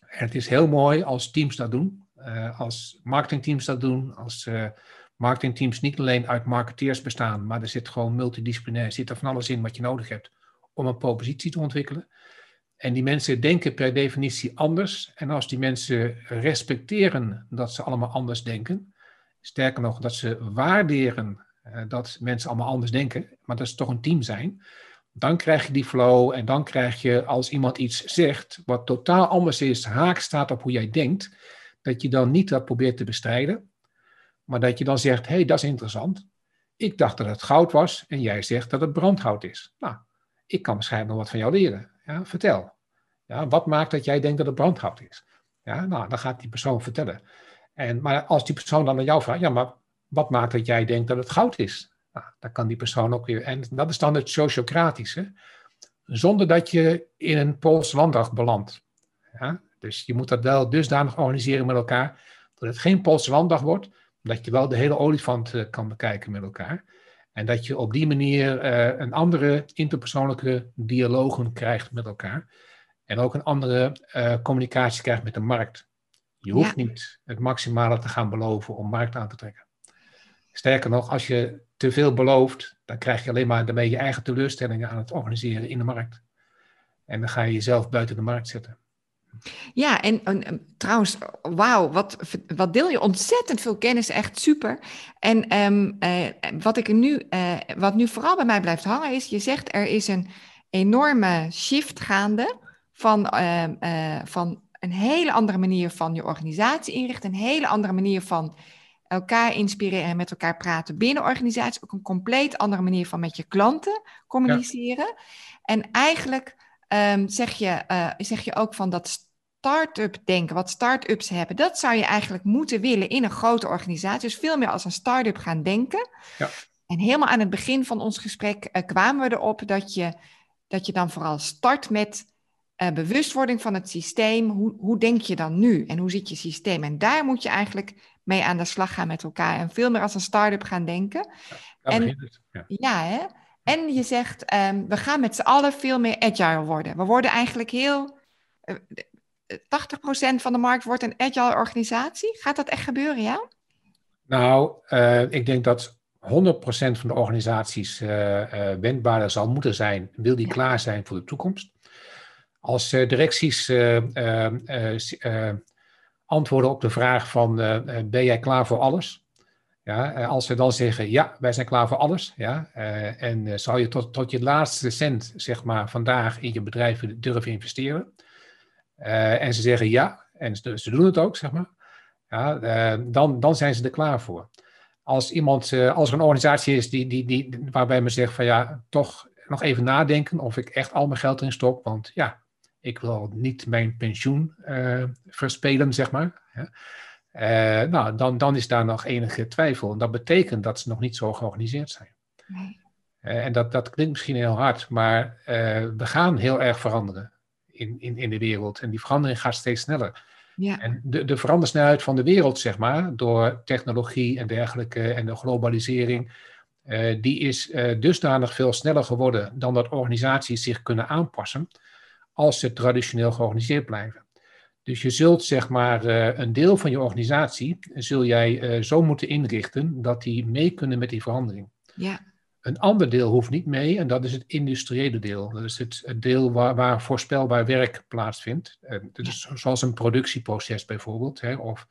[0.09, 4.47] En het is heel mooi als teams dat doen, uh, als marketingteams dat doen, als
[4.47, 4.69] uh,
[5.19, 9.49] marketingteams niet alleen uit marketeers bestaan, maar er zit gewoon multidisciplinair, zit er van alles
[9.49, 10.31] in wat je nodig hebt
[10.73, 12.09] om een propositie te ontwikkelen.
[12.77, 15.13] En die mensen denken per definitie anders.
[15.15, 18.95] En als die mensen respecteren dat ze allemaal anders denken,
[19.41, 23.89] sterker nog, dat ze waarderen uh, dat mensen allemaal anders denken, maar dat ze toch
[23.89, 24.63] een team zijn,
[25.13, 29.27] dan krijg je die flow en dan krijg je als iemand iets zegt wat totaal
[29.27, 31.37] anders is, haak staat op hoe jij denkt,
[31.83, 33.71] dat je dan niet dat probeert te bestrijden,
[34.49, 36.27] maar dat je dan zegt, hé, hey, dat is interessant.
[36.77, 39.75] Ik dacht dat het goud was en jij zegt dat het brandhout is.
[39.79, 39.97] Nou,
[40.47, 41.91] ik kan waarschijnlijk nog wat van jou leren.
[42.05, 42.73] Ja, vertel.
[43.25, 45.25] Ja, wat maakt dat jij denkt dat het brandhout is?
[45.63, 47.21] Ja, nou, dan gaat die persoon vertellen.
[47.75, 49.73] En, maar als die persoon dan aan jou vraagt, ja, maar
[50.07, 51.93] wat maakt dat jij denkt dat het goud is?
[52.13, 53.43] Nou, dan kan die persoon ook weer.
[53.43, 55.33] En dat is dan het sociocratische.
[56.05, 58.83] Zonder dat je in een Pools landdag belandt.
[59.39, 59.61] Ja?
[59.79, 62.21] Dus je moet dat wel dusdanig organiseren met elkaar.
[62.55, 63.89] Dat het geen Poolse landdag wordt.
[64.29, 66.85] Dat je wel de hele olifant uh, kan bekijken met elkaar.
[67.33, 72.53] En dat je op die manier uh, een andere interpersoonlijke dialogen krijgt met elkaar.
[73.05, 75.89] En ook een andere uh, communicatie krijgt met de markt.
[76.39, 76.83] Je hoeft ja.
[76.83, 79.67] niet het maximale te gaan beloven om markt aan te trekken.
[80.53, 84.23] Sterker nog, als je te veel belooft, dan krijg je alleen maar daarmee je eigen
[84.23, 86.23] teleurstellingen aan het organiseren in de markt.
[87.05, 88.79] En dan ga je jezelf buiten de markt zetten.
[89.75, 92.17] Ja, en, en trouwens, wauw, wat,
[92.57, 94.79] wat deel je ontzettend veel kennis, echt super.
[95.19, 96.27] En um, uh,
[96.61, 99.87] wat, ik nu, uh, wat nu vooral bij mij blijft hangen is, je zegt er
[99.87, 100.29] is een
[100.71, 102.57] enorme shift gaande
[102.93, 108.23] van, uh, van een hele andere manier van je organisatie inrichten, een hele andere manier
[108.23, 108.59] van
[109.07, 111.83] elkaar inspireren en met elkaar praten binnen organisaties.
[111.83, 115.07] Ook een compleet andere manier van met je klanten communiceren.
[115.07, 115.19] Ja.
[115.63, 116.57] En eigenlijk
[116.89, 117.83] um, zeg, je,
[118.19, 119.28] zeg je ook van dat
[119.59, 124.29] start-up denken, wat start-ups hebben, dat zou je eigenlijk moeten willen in een grote organisatie.
[124.29, 126.09] Dus veel meer als een start-up gaan denken.
[126.39, 126.49] Ja.
[126.87, 130.13] En helemaal aan het begin van ons gesprek uh, kwamen we erop dat je,
[130.67, 132.25] dat je dan vooral start met
[132.83, 134.49] uh, bewustwording van het systeem.
[134.51, 136.85] Hoe, hoe denk je dan nu en hoe zit je systeem?
[136.85, 140.03] En daar moet je eigenlijk mee aan de slag gaan met elkaar en veel meer
[140.03, 141.31] als een start-up gaan denken.
[141.49, 142.65] Ja, en, het, ja.
[142.69, 143.03] ja.
[143.03, 143.27] hè?
[143.63, 146.97] En je zegt, um, we gaan met z'n allen veel meer agile worden.
[146.97, 148.19] We worden eigenlijk heel.
[149.49, 152.39] Uh, 80% van de markt wordt een agile organisatie.
[152.41, 153.49] Gaat dat echt gebeuren, ja?
[154.29, 156.29] Nou, uh, ik denk dat 100%
[156.71, 160.53] van de organisaties uh, uh, wendbaarder zal moeten zijn, wil die ja.
[160.53, 161.71] klaar zijn voor de toekomst.
[162.61, 163.73] Als directies
[166.27, 167.57] antwoorden op de vraag van
[168.11, 169.27] ben jij klaar voor alles?
[169.83, 172.33] Ja, als ze dan zeggen ja, wij zijn klaar voor alles.
[172.37, 172.71] Ja,
[173.19, 177.53] en zou je tot, tot je laatste cent zeg maar, vandaag in je bedrijf durven
[177.53, 178.13] investeren?
[178.99, 181.71] En ze zeggen ja, en ze, ze, doen het ook, zeg maar.
[182.29, 184.49] Ja, dan, dan zijn ze er klaar voor.
[185.03, 188.83] Als iemand, als er een organisatie is die, die, die, waarbij men zegt van ja,
[188.89, 192.43] toch nog even nadenken of ik echt al mijn geld erin stok, want ja,
[192.81, 194.55] ik wil niet mijn pensioen
[195.27, 196.43] verspelen, zeg maar.
[197.33, 199.93] Uh, nou, dan, dan is daar nog enige twijfel.
[199.93, 202.09] En dat betekent dat ze nog niet zo georganiseerd zijn.
[202.47, 202.81] Nee.
[203.21, 205.43] En dat, dat klinkt misschien heel hard, maar
[205.97, 207.33] we gaan heel erg veranderen
[207.79, 208.81] in, in, in de wereld.
[208.81, 210.25] En die verandering gaat steeds sneller.
[210.57, 210.81] Ja.
[210.81, 215.37] En de, de verandersnelheid van de wereld, zeg maar, door technologie en dergelijke en de
[215.37, 216.47] globalisering,
[217.21, 221.69] die is dusdanig veel sneller geworden dan dat organisaties zich kunnen aanpassen
[222.33, 224.25] als ze traditioneel georganiseerd blijven.
[224.83, 229.29] Dus je zult zeg maar uh, een deel van je organisatie zul jij zo moeten
[229.29, 231.69] inrichten dat die mee kunnen met die verandering.
[231.95, 232.21] Ja.
[232.69, 235.49] Een ander deel hoeft niet mee en dat is het industriële deel.
[235.49, 238.79] Dat is het, het deel waar, waar, voorspelbaar werk plaatsvindt.
[239.13, 241.41] Dus zoals een productieproces bijvoorbeeld.
[241.41, 241.87] Hè, of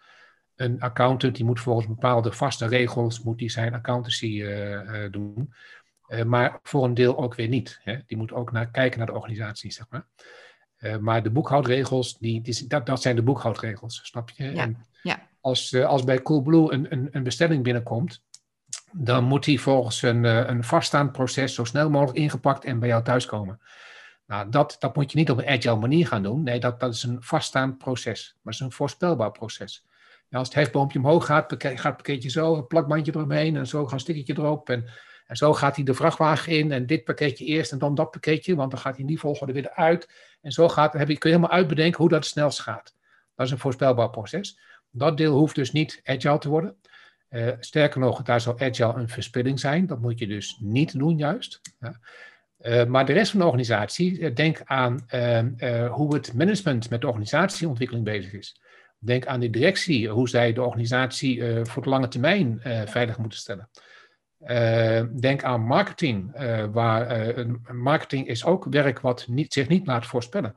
[0.55, 5.53] een accountant die moet volgens bepaalde vaste regels moet die zijn accountancy uh, doen.
[6.07, 7.80] Uh, maar voor een deel ook weer niet.
[7.84, 7.97] Hè.
[8.05, 10.05] Die moet ook naar, kijken naar de organisatie, zeg maar.
[10.99, 14.43] maar de boekhoudregels, die, die, dat, dat zijn de boekhoudregels, snap je?
[14.43, 14.61] Ja.
[14.61, 15.30] En ja.
[15.41, 18.23] Als, als bij Coolblue een, een, een bestelling binnenkomt,
[18.91, 23.03] dan moet die volgens een, een vaststaand proces zo snel mogelijk ingepakt en bij jou
[23.03, 23.59] thuiskomen.
[24.27, 26.43] Nou, dat, dat moet je niet op een agile manier gaan doen.
[26.43, 28.33] Nee, dat, dat is een vaststaand proces.
[28.33, 29.85] Maar het is een voorspelbaar proces.
[30.31, 33.91] Als het hefboompje omhoog gaat, gaat het pakketje zo, een plakbandje eromheen en zo gaat
[33.91, 34.69] een stickertje erop.
[34.69, 34.89] En,
[35.25, 38.55] en zo gaat hij de vrachtwagen in en dit pakketje eerst en dan dat pakketje,
[38.55, 40.09] want dan gaat hij in die volgorde weer uit.
[40.41, 42.95] En zo gaat, heb je, kun je helemaal uitbedenken hoe dat het snelst gaat.
[43.35, 44.59] Dat is een voorspelbaar proces.
[44.91, 46.77] Dat deel hoeft dus niet agile te worden.
[47.30, 49.88] Uh, sterker nog, daar zal agile een verspilling zijn.
[49.88, 51.61] Dat moet je dus niet doen, juist.
[51.80, 51.99] Ja.
[52.61, 55.05] Uh, maar de rest van de organisatie, uh, denk aan
[55.89, 58.61] hoe het management met de organisatieontwikkeling bezig is.
[58.99, 63.69] Denk aan de directie, hoe zij de organisatie voor de lange termijn veilig moeten stellen.
[65.19, 66.32] Denk aan marketing,
[66.71, 67.34] waar
[67.73, 70.55] marketing is ook werk wat niet, zich niet laat voorspellen.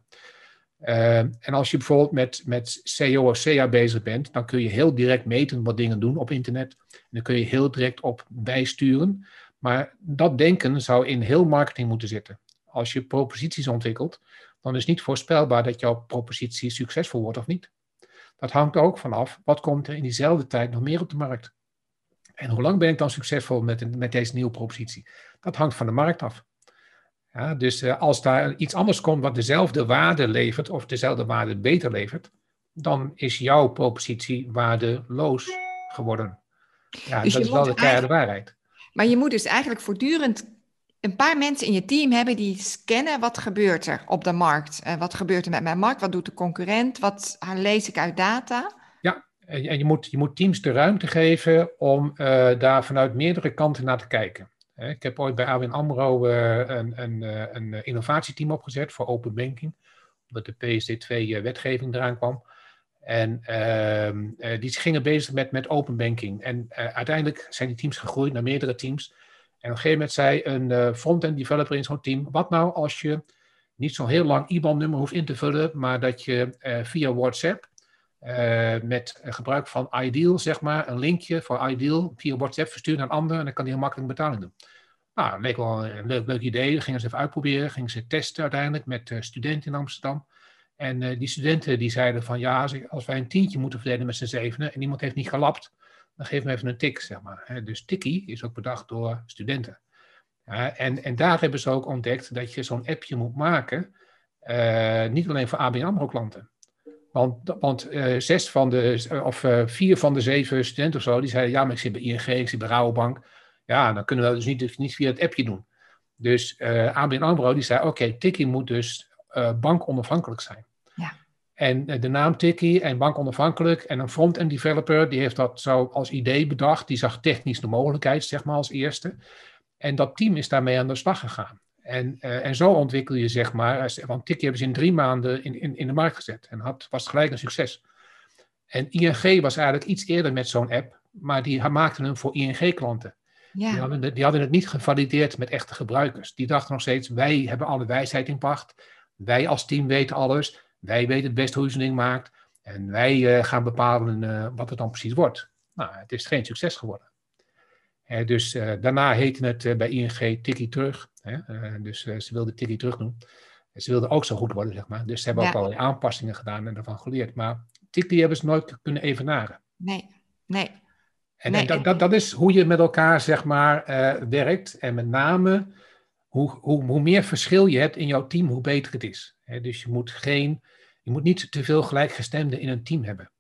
[0.81, 4.95] En als je bijvoorbeeld met, met SEO of SEA bezig bent, dan kun je heel
[4.95, 6.77] direct meten wat dingen doen op internet.
[6.91, 9.27] En dan kun je heel direct op bijsturen.
[9.59, 12.41] Maar dat denken zou in heel marketing moeten zitten.
[12.65, 14.21] Als je proposities ontwikkelt,
[14.61, 17.71] dan is niet voorspelbaar dat jouw propositie succesvol wordt of niet.
[18.37, 21.55] Dat hangt ook vanaf, wat komt er in diezelfde tijd nog meer op de markt?
[22.35, 25.09] En hoe lang ben ik dan succesvol met, met deze nieuwe propositie?
[25.41, 26.45] Dat hangt van de markt af.
[27.33, 31.57] Ja, dus uh, als daar iets anders komt wat dezelfde waarde levert, of dezelfde waarde
[31.57, 32.31] beter levert,
[32.73, 35.51] dan is jouw propositie waardeloos
[35.89, 36.39] geworden.
[36.91, 38.57] Ja, dus dat is wel de keiharde waarheid.
[38.93, 40.59] Maar je moet dus eigenlijk voortdurend
[41.01, 44.81] een paar mensen in je team hebben die scannen wat gebeurt er op de markt.
[44.87, 46.01] Uh, wat gebeurt er met mijn markt?
[46.01, 46.99] Wat doet de concurrent?
[46.99, 48.73] Wat lees ik uit data?
[49.01, 53.55] Ja, en je moet, je moet teams de ruimte geven om uh, daar vanuit meerdere
[53.55, 54.50] kanten naar te kijken.
[54.89, 57.23] Ik heb ooit bij ABN AMRO uh, een, een,
[57.57, 59.75] een, innovatieteam opgezet voor open banking.
[60.29, 62.43] Omdat de PSD2-wetgeving eraan kwam.
[63.01, 64.29] En ehm,
[64.61, 66.43] die gingen bezig met, met open banking.
[66.43, 69.15] En uiteindelijk zijn die teams gegroeid naar meerdere teams.
[69.61, 72.75] En op een gegeven moment zei een uh, front-end developer in zo'n team: wat nou
[72.75, 73.23] als je
[73.75, 77.69] niet zo'n heel lang IBAN-nummer hoeft in te vullen, maar dat je uh, via WhatsApp
[78.23, 83.07] uh, met gebruik van Ideal, zeg maar, een linkje voor Ideal via WhatsApp verstuurt naar
[83.07, 84.53] een ander en dan kan hij heel makkelijk betaling doen.
[85.15, 86.75] Nou, dat leek wel een leuk, idee.
[86.75, 90.27] Dat gingen ze even uitproberen, gingen ze testen uiteindelijk met studenten in Amsterdam.
[90.77, 94.25] En die studenten die zeiden van ja, als wij een tientje moeten verdelen met z'n
[94.25, 95.73] zevenen en iemand heeft niet gelapt,
[96.17, 97.61] dan geef me even een tik, zeg maar.
[97.65, 99.81] Dus Tikkie is ook bedacht door studenten.
[100.45, 103.95] En, en daar hebben ze ook ontdekt dat je zo'n appje moet maken,
[104.43, 106.51] uh, niet alleen voor ABN AMRO-klanten.
[107.13, 111.31] Want, want uh, zes van de, of vier van de zeven studenten of zo, die
[111.31, 113.27] zeiden, ja, maar ik zit bij ING, ik zit bij Rabobank.
[113.71, 115.65] Ja, dan kunnen we dat dus niet, niet via het appje doen.
[116.17, 116.61] Dus
[116.93, 119.11] ABN AMRO, die zei, oké, okay, Tikkie moet dus
[119.61, 120.65] bankonafhankelijk zijn.
[121.61, 125.91] En eh, de naam Tiki en bankonafhankelijk en een front-end developer, die heeft dat zo
[125.93, 126.87] als idee bedacht.
[126.87, 129.15] Die zag technisch de mogelijkheid, zeg maar, als eerste.
[129.77, 131.61] En dat team is daarmee aan de slag gegaan.
[131.83, 135.45] En, uh, en zo ontwikkel je, zeg maar, want Tiki hebben ze in drie maanden
[135.45, 136.47] in, in, in de markt gezet.
[136.51, 137.83] En had, was gelijk een succes.
[138.67, 143.15] En ING was eigenlijk iets eerder met zo'n app, maar die maakten hem voor ING-klanten.
[143.53, 143.71] Ja.
[143.71, 146.35] Die, hadden, die hadden het niet gevalideerd met echte gebruikers.
[146.35, 148.75] Die dachten nog steeds, wij hebben alle wijsheid in pacht.
[149.15, 152.49] Wij als team weten alles wij weten het best hoe je zo'n ding maakt.
[152.63, 155.51] En wij uh, gaan bepalen uh, wat het dan precies wordt.
[155.73, 157.09] Nou, het is geen succes geworden.
[158.07, 161.11] Uh, dus daarna heette het bij ING Tikkie terug.
[161.81, 163.17] dus ze wilden Tikkie terug doen.
[163.75, 165.07] Ze wilden ook zo goed worden, zeg maar.
[165.07, 165.51] Dus ze hebben ja.
[165.51, 167.35] ook allerlei aanpassingen gedaan en ervan geleerd.
[167.35, 169.61] Maar Tikkie hebben ze nooit kunnen evenaren.
[169.77, 170.71] Nee, nee.
[171.41, 173.85] En, nee, en dat, dat, dat is hoe je met elkaar, zeg maar,
[174.29, 174.79] werkt.
[174.79, 175.67] En met name
[176.29, 179.37] hoe, hoe, hoe meer verschil je hebt in jouw team, hoe beter het is.
[179.63, 180.61] dus je moet, geen,
[181.03, 183.31] je moet niet te veel gelijkgestemden in een team hebben.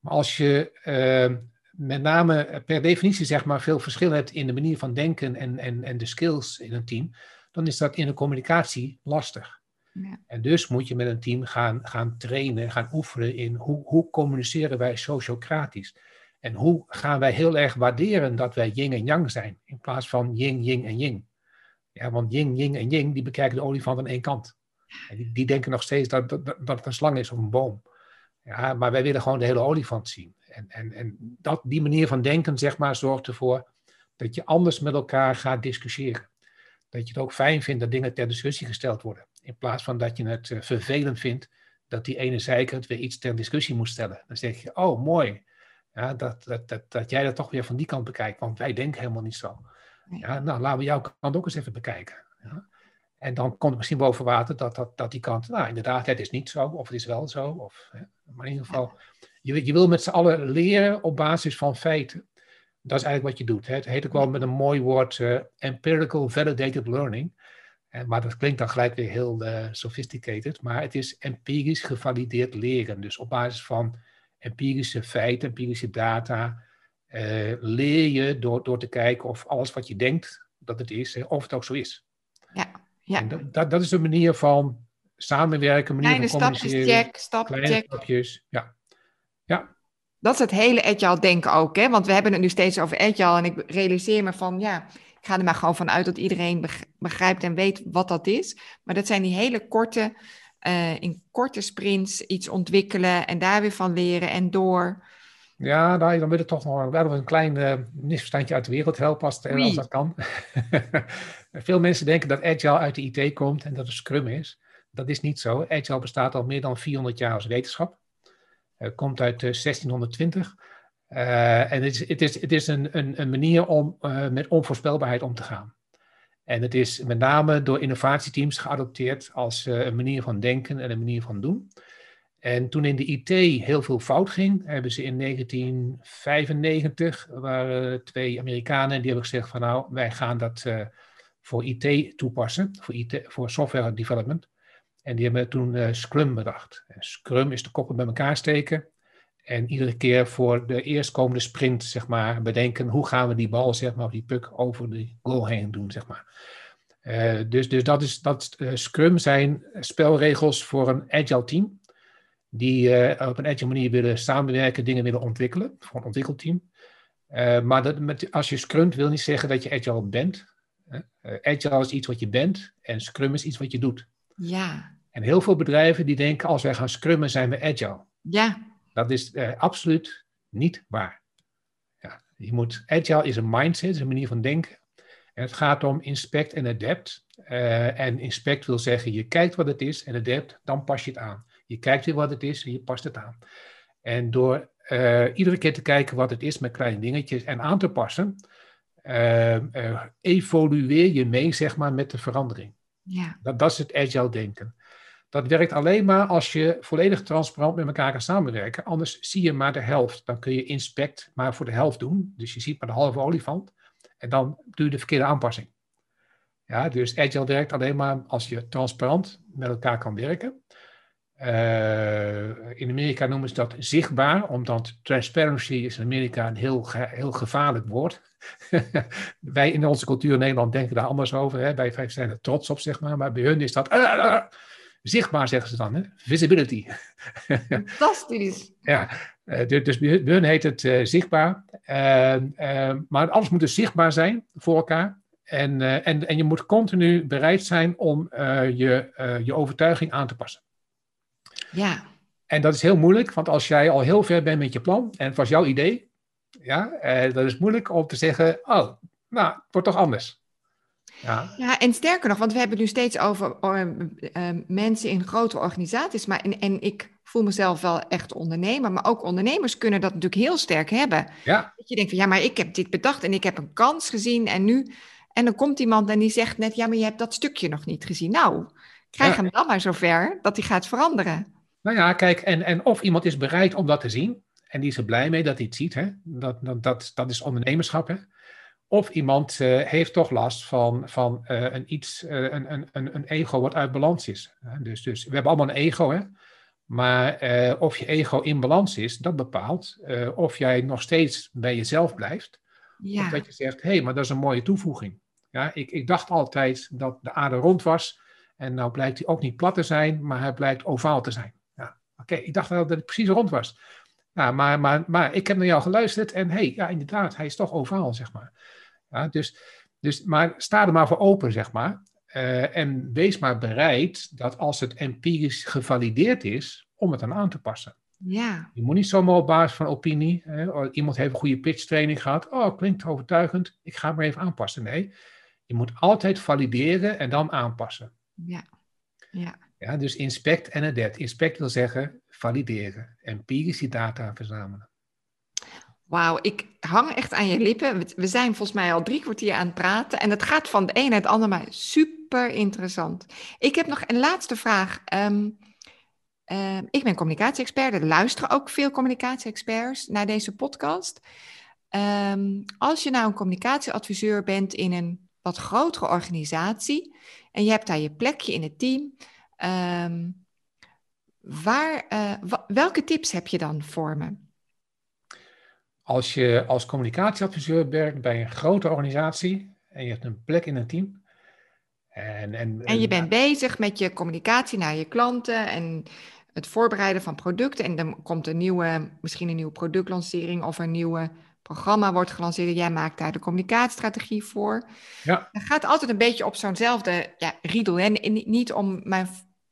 [0.00, 1.36] Maar als je uh,
[1.70, 5.58] met name per definitie zeg maar, veel verschil hebt in de manier van denken en,
[5.58, 7.10] en, en de skills in een team,
[7.52, 9.60] dan is dat in de communicatie lastig.
[9.92, 10.20] Ja.
[10.26, 14.10] En dus moet je met een team gaan, gaan trainen, gaan oefenen in hoe, hoe
[14.10, 15.96] communiceren wij sociocratisch.
[16.40, 20.08] En hoe gaan wij heel erg waarderen dat wij yin en yang zijn, in plaats
[20.08, 21.28] van yin, yin en yin.
[21.92, 24.56] Ja, want yin, yin en yin, die bekijken de olifant aan één kant.
[25.08, 27.50] En die, die, denken nog steeds dat, dat, dat het een slang is of een
[27.50, 27.82] boom.
[28.42, 30.34] Ja, maar wij willen gewoon de hele olifant zien.
[30.48, 33.70] En, en, en dat, die manier van denken, zeg maar, zorgt ervoor
[34.16, 36.30] dat je anders met elkaar gaat discussiëren.
[36.88, 39.26] Dat je het ook fijn vindt dat dingen ter discussie gesteld worden.
[39.42, 41.48] In plaats van dat je het eh, vervelend vindt
[41.88, 44.24] dat die ene zeikert weer iets ter discussie moet stellen.
[44.26, 45.42] Dan zeg je, oh mooi,
[45.92, 48.72] ja, dat, dat, dat, dat jij dat toch weer van die kant bekijkt, want wij
[48.72, 49.60] denken helemaal niet zo.
[50.10, 52.24] Ja, nou, laten we jouw kant ook eens even bekijken.
[52.42, 52.68] Ja.
[53.18, 56.20] En dan komt het misschien boven water dat, dat, dat die kant, nou inderdaad, het
[56.20, 57.50] is niet zo, of het is wel zo.
[57.50, 58.00] Of, hè.
[58.34, 58.98] Maar in ieder geval,
[59.42, 62.28] je, je wil met z'n allen leren op basis van feiten.
[62.80, 63.66] Dat is eigenlijk wat je doet.
[63.66, 63.74] Hè.
[63.74, 67.32] Het heet ook wel met een mooi woord uh, empirical validated learning.
[67.88, 70.62] En, maar dat klinkt dan gelijk weer heel uh, sophisticated.
[70.62, 73.00] Maar het is empirisch gevalideerd leren.
[73.00, 73.96] Dus op basis van
[74.38, 76.62] empirische feiten, empirische data,
[77.08, 81.24] uh, leer je door, door te kijken of alles wat je denkt dat het is,
[81.26, 82.06] of het ook zo is.
[82.52, 82.70] Ja,
[83.00, 83.20] ja.
[83.22, 84.78] Dat, dat, dat, is een manier van
[85.16, 86.82] samenwerken, manier Kleine van communiceren.
[86.84, 87.84] stapjes, check, stap, Kleine check.
[87.84, 88.74] stapjes, ja.
[89.44, 89.76] Ja,
[90.18, 91.88] Dat is het hele agile denken ook, hè?
[91.88, 94.86] Want we hebben het nu steeds over agile en ik realiseer me van, ja,
[95.20, 98.26] ik ga er maar gewoon van uit dat iedereen beg- begrijpt en weet wat dat
[98.26, 98.58] is.
[98.82, 100.16] Maar dat zijn die hele korte,
[100.58, 105.04] eh, in korte sprints iets ontwikkelen en daar weer van leren en door.
[105.56, 108.96] ja nou, dan wil ik toch nog wel een klein eh, misverstandje uit de wereld
[108.96, 110.14] helpen als, het, als dat kan.
[111.52, 114.60] Veel mensen denken dat Agile uit de IT komt en dat het Scrum is.
[114.90, 115.66] Dat is niet zo.
[115.68, 117.98] Agile bestaat al meer dan 400 jaar als wetenschap.
[118.76, 120.54] Het komt uit eh, 1620.
[121.06, 123.96] Eh, en het is, het is, het is een, een, een manier om
[124.30, 125.76] met onvoorspelbaarheid om te gaan.
[126.48, 130.90] En het is met name door innovatieteams geadopteerd als eh, een manier van denken en
[130.90, 131.70] een manier van doen.
[132.38, 133.28] En toen in de IT
[133.64, 139.60] heel veel fout ging, hebben ze in 1995, waren twee Amerikanen, die hebben gezegd van
[139.60, 140.86] nou, wij gaan dat eh,
[141.40, 144.48] voor IT toepassen, voor, IT, voor software development.
[145.02, 146.84] En die hebben toen eh, Scrum bedacht.
[146.86, 148.88] En Scrum is de koppen bij elkaar steken.
[149.48, 153.74] En iedere keer voor de eerstkomende sprint, zeg maar, bedenken hoe gaan we die bal,
[153.74, 156.26] zeg maar, of die puck over de goal heen doen, zeg maar.
[157.00, 161.80] Eh, dus, dus dat is dat eh, Scrum zijn spelregels voor een agile team.
[162.48, 166.62] Die eh, op een agile manier willen samenwerken, dingen willen ontwikkelen, voor een ontwikkelteam.
[167.62, 170.44] Maar dat, met, als je scrumt wil niet zeggen dat je agile bent.
[171.42, 174.06] agile is iets wat je bent en Scrum is iets wat je doet.
[174.34, 178.04] Ja, En heel veel bedrijven die denken als wij gaan scrummen zijn we agile.
[178.20, 178.68] ja,
[178.98, 181.22] Dat is eh, absoluut niet waar.
[181.98, 184.78] Ja, je moet, agile is een mindset, is een manier van denken.
[185.34, 187.26] En het gaat om inspect en adapt.
[187.44, 191.10] Eh, en inspect wil zeggen, je kijkt wat het is en adapt, dan pas je
[191.10, 191.44] het aan.
[191.66, 193.38] Je kijkt weer wat het is en je past het aan.
[194.00, 197.78] En door eh, iedere keer te kijken wat het is met kleine dingetjes en aan
[197.78, 198.36] te passen,
[200.20, 202.74] evolueer je mee, zeg maar, met de verandering.
[203.02, 204.74] ja, Dat, dat is het agile denken.
[205.28, 208.84] Dat werkt alleen maar als je volledig transparant met elkaar kan samenwerken.
[208.84, 210.26] Anders zie je maar de helft.
[210.26, 212.34] Dan kun je inspect maar voor de helft doen.
[212.36, 213.72] Dus je ziet maar de halve olifant.
[214.18, 215.70] En dan doe je de verkeerde aanpassing.
[216.64, 220.62] Ja, dus agile werkt alleen maar als je transparant met elkaar kan werken.
[221.34, 227.32] Eh, in Amerika noemen ze dat zichtbaar, omdat transparency is in Amerika een heel, heel
[227.32, 228.20] gevaarlijk woord.
[229.40, 231.58] Wij in onze cultuur in Nederland denken daar anders over.
[231.58, 231.74] Hè?
[231.74, 233.16] Wij, zijn er trots op, zeg maar.
[233.16, 234.42] Maar bij hun is dat eh,
[235.02, 235.94] zichtbaar, zeggen ze dan.
[235.94, 236.02] Hè?
[236.16, 236.86] Visibility.
[237.68, 238.72] fantastisch.
[238.80, 239.08] ja,
[239.44, 241.64] eh, dus dus bij hun- heet het eh, zichtbaar.
[241.82, 245.20] Eh, eh, maar alles moet dus zichtbaar zijn voor elkaar.
[245.44, 248.28] En, eh, en, en je moet continu bereid zijn om
[248.74, 249.10] je,
[249.44, 250.62] je overtuiging aan te passen.
[251.70, 252.02] Ja,
[252.46, 255.14] En dat is heel moeilijk, want als jij al heel ver bent met je plan
[255.16, 256.10] en het was jouw idee,
[256.62, 256.90] ja,
[257.32, 258.92] dat is moeilijk om te zeggen, oh,
[259.28, 260.42] nou, het wordt toch anders.
[261.22, 263.80] Ja, ja, en sterker nog, want we hebben het nu steeds over eh,
[264.32, 266.26] eh, mensen in grote organisaties.
[266.26, 270.42] Maar en, en ik voel mezelf wel echt ondernemer, maar ook ondernemers kunnen dat natuurlijk
[270.42, 271.26] heel sterk hebben.
[271.44, 273.72] ja, Dat je denkt van ja, maar ik heb dit bedacht en ik heb een
[273.72, 274.92] kans gezien en nu.
[275.32, 277.86] En dan komt iemand en die zegt net, ja, maar je hebt dat stukje nog
[277.86, 278.30] niet gezien.
[278.30, 278.66] Nou,
[279.10, 279.42] krijg Ja.
[279.42, 281.52] hem dan maar zover dat hij gaat veranderen.
[281.82, 284.90] nou ja, kijk, en, en of iemand is bereid om dat te zien, en die
[284.90, 286.08] is er blij mee dat hij het ziet, hè?
[286.24, 288.08] Dat, dat, dat, dat is ondernemerschap.
[288.08, 288.14] Hè?
[288.90, 293.24] Of iemand eh, heeft toch last van, van eh, een, iets, eh, een, een, een,
[293.24, 294.54] ego wat uit balans is.
[294.80, 296.20] Dus, dus we hebben allemaal een ego, hè?
[296.84, 297.38] maar
[297.78, 299.96] of je ego in balans is, dat bepaalt
[300.34, 302.60] of jij nog steeds bij jezelf blijft.
[302.98, 305.20] Of Ja, dat je zegt, hé, hey, maar dat is een mooie toevoeging.
[305.50, 308.20] Ja, ik, ik dacht altijd dat de aarde rond was.
[308.56, 311.54] En nou blijkt hij ook niet plat te zijn, maar hij blijkt ovaal te zijn.
[311.74, 313.78] Ja, Oké, ik dacht wel dat het precies rond was.
[314.32, 317.46] Ja, maar, maar, maar ik heb naar jou geluisterd en hé, hey, ja, inderdaad, hij
[317.46, 318.52] is toch ovaal, zeg maar.
[319.10, 319.56] Ja, dus,
[320.00, 322.02] dus, maar sta er maar voor open, zeg maar.
[322.26, 327.48] Eh, en wees maar bereid dat als het empirisch gevalideerd is, om het dan aan
[327.48, 327.96] te passen.
[328.18, 328.70] Ja.
[328.74, 332.22] Je moet niet zomaar op basis van opinie, hè, oh, iemand heeft een goede pitchtraining
[332.22, 334.82] gehad, oh, klinkt overtuigend, ik ga het maar even aanpassen.
[334.82, 335.14] Nee,
[335.64, 338.12] je moet altijd valideren en dan aanpassen.
[338.34, 338.64] Ja.
[339.30, 339.58] Ja.
[339.78, 341.16] Ja, dus inspect en adet.
[341.16, 344.88] Inspect wil zeggen valideren, empirische data verzamelen.
[346.08, 348.06] Wauw, ik hang echt aan je lippen.
[348.16, 350.92] We zijn volgens mij al drie kwartier aan het praten en het gaat van de
[350.94, 353.26] een naar het ander, maar super interessant.
[353.58, 355.00] Ik heb nog een laatste vraag.
[355.04, 355.50] Ehm,
[356.44, 361.20] ehm, ik ben communicatie-expert, er luisteren ook veel communicatie-experts naar deze podcast.
[361.88, 367.16] Ehm, als je nou een communicatieadviseur bent in een wat grotere organisatie
[367.52, 369.16] en je hebt daar je plekje in het team,
[371.40, 372.32] waar, uh,
[372.66, 374.47] welke tips heb je dan voor me?
[376.08, 380.76] Als je als communicatieadviseur werkt bij een grote organisatie en je hebt een plek in
[380.76, 381.22] een team.
[382.08, 386.02] En, en, en je bent bezig met je communicatie naar je klanten en
[386.52, 387.84] het voorbereiden van producten.
[387.84, 391.30] En dan komt een nieuwe, misschien een nieuwe productlancering of een nieuwe
[391.62, 392.76] programma wordt gelanceerd.
[392.76, 394.88] Jij maakt daar de communicatiestrategie voor.
[395.22, 395.48] Ja.
[395.52, 397.98] Gaat altijd een beetje op zo'nzelfde ja, riedel.
[397.98, 399.28] En niet om mijn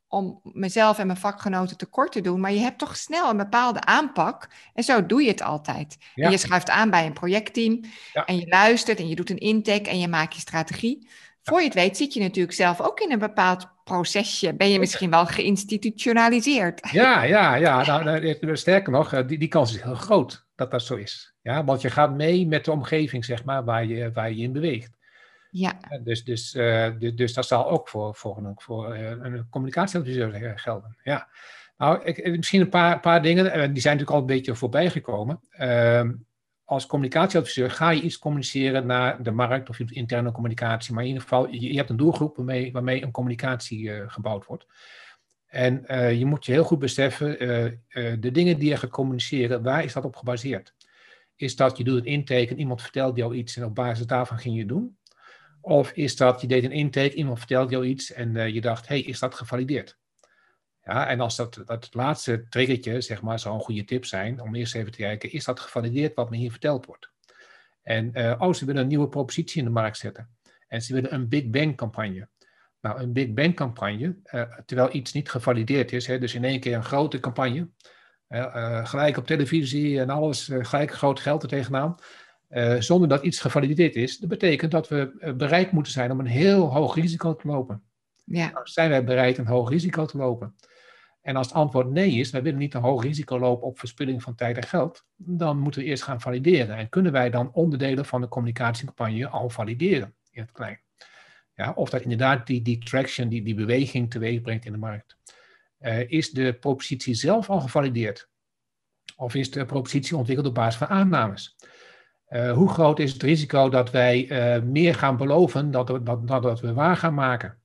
[0.09, 3.81] om mezelf en mijn vakgenoten tekort te doen, maar je hebt toch snel een bepaalde
[3.81, 5.97] aanpak en zo doe je het altijd.
[6.15, 7.81] En je schuift aan bij een projectteam
[8.13, 11.09] en je luistert en je doet een intake en je maakt je strategie.
[11.43, 14.55] Voor je het weet zit je natuurlijk zelf ook in een bepaald procesje.
[14.55, 16.89] Ben je misschien wel geïnstitutionaliseerd?
[16.91, 18.03] Ja, ja, ja.
[18.03, 21.35] Nou, sterker nog, eh, die, die kans is heel groot dat dat zo is.
[21.43, 24.53] Ja, want je gaat mee met de omgeving, zeg maar, waar je, waar je in
[24.53, 24.96] beweegt.
[25.59, 25.79] Ja.
[26.03, 30.97] Dus, dus, uh, dus, dat zal ook voor, voor, een, voor uh, een communicatieadviseur gelden.
[31.03, 31.29] Ja.
[31.77, 35.41] Nou, ik, misschien een paar, paar dingen, die zijn natuurlijk al een beetje voorbij gekomen.
[35.61, 36.11] Uh,
[36.65, 41.23] als communicatieadviseur ga je iets communiceren naar de markt of interne communicatie, maar in ieder
[41.23, 44.67] geval, je, je hebt een doelgroep waarmee, waarmee een communicatie gebouwd wordt.
[45.47, 45.85] En
[46.19, 47.39] je moet je heel goed beseffen,
[48.21, 50.75] de dingen die je gaat communiceren, waar is dat op gebaseerd?
[51.37, 54.39] Is dat je doet een intake en iemand vertelt jou iets en op basis daarvan
[54.39, 54.97] ging je doen?
[55.67, 58.89] Of is dat, je deed een intake, iemand vertelde jou iets en uh, je dacht,
[58.89, 59.99] hey, is dat gevalideerd?
[60.83, 64.55] Ja, en als dat, dat laatste triggertje, zeg maar, zou een goede tip zijn om
[64.55, 67.11] eerst even te kijken, is dat gevalideerd wat me hier verteld wordt?
[67.83, 70.37] En, uh, oh, ze willen een nieuwe propositie in de markt zetten.
[70.69, 72.29] En ze willen een Big Bang campagne.
[72.81, 76.61] Nou, een Big Bang campagne, uh, terwijl iets niet gevalideerd is, hè, dus in één
[76.61, 77.69] keer een grote campagne,
[78.83, 81.97] gelijk op televisie en alles, gelijk groot geld er tegenaan.
[82.49, 86.21] Uh, zonder dat iets gevalideerd is, dat betekent dat we eh, bereid moeten zijn om
[86.21, 87.83] een heel hoog risico te lopen.
[88.25, 88.51] Ja.
[88.51, 90.55] Nou, zijn wij bereid een hoog risico te lopen?
[91.23, 94.23] En als het antwoord nee is, wij willen niet een hoog risico lopen op verspilling
[94.23, 96.77] van tijd en geld, dan moeten we eerst gaan valideren.
[96.77, 100.81] En kunnen wij dan onderdelen van de communicatiecampagne al valideren in het klein?
[101.55, 105.17] Ja, of dat inderdaad die, die traction, die, die beweging teweeg brengt in de markt.
[105.81, 108.29] Uh, is de propositie zelf al gevalideerd?
[109.17, 111.57] Of is de propositie ontwikkeld op basis van aannames?
[112.29, 116.43] Uh, hoe groot is het risico dat wij uh, meer gaan beloven dan dat, dat,
[116.43, 117.59] dat, we waar gaan maken?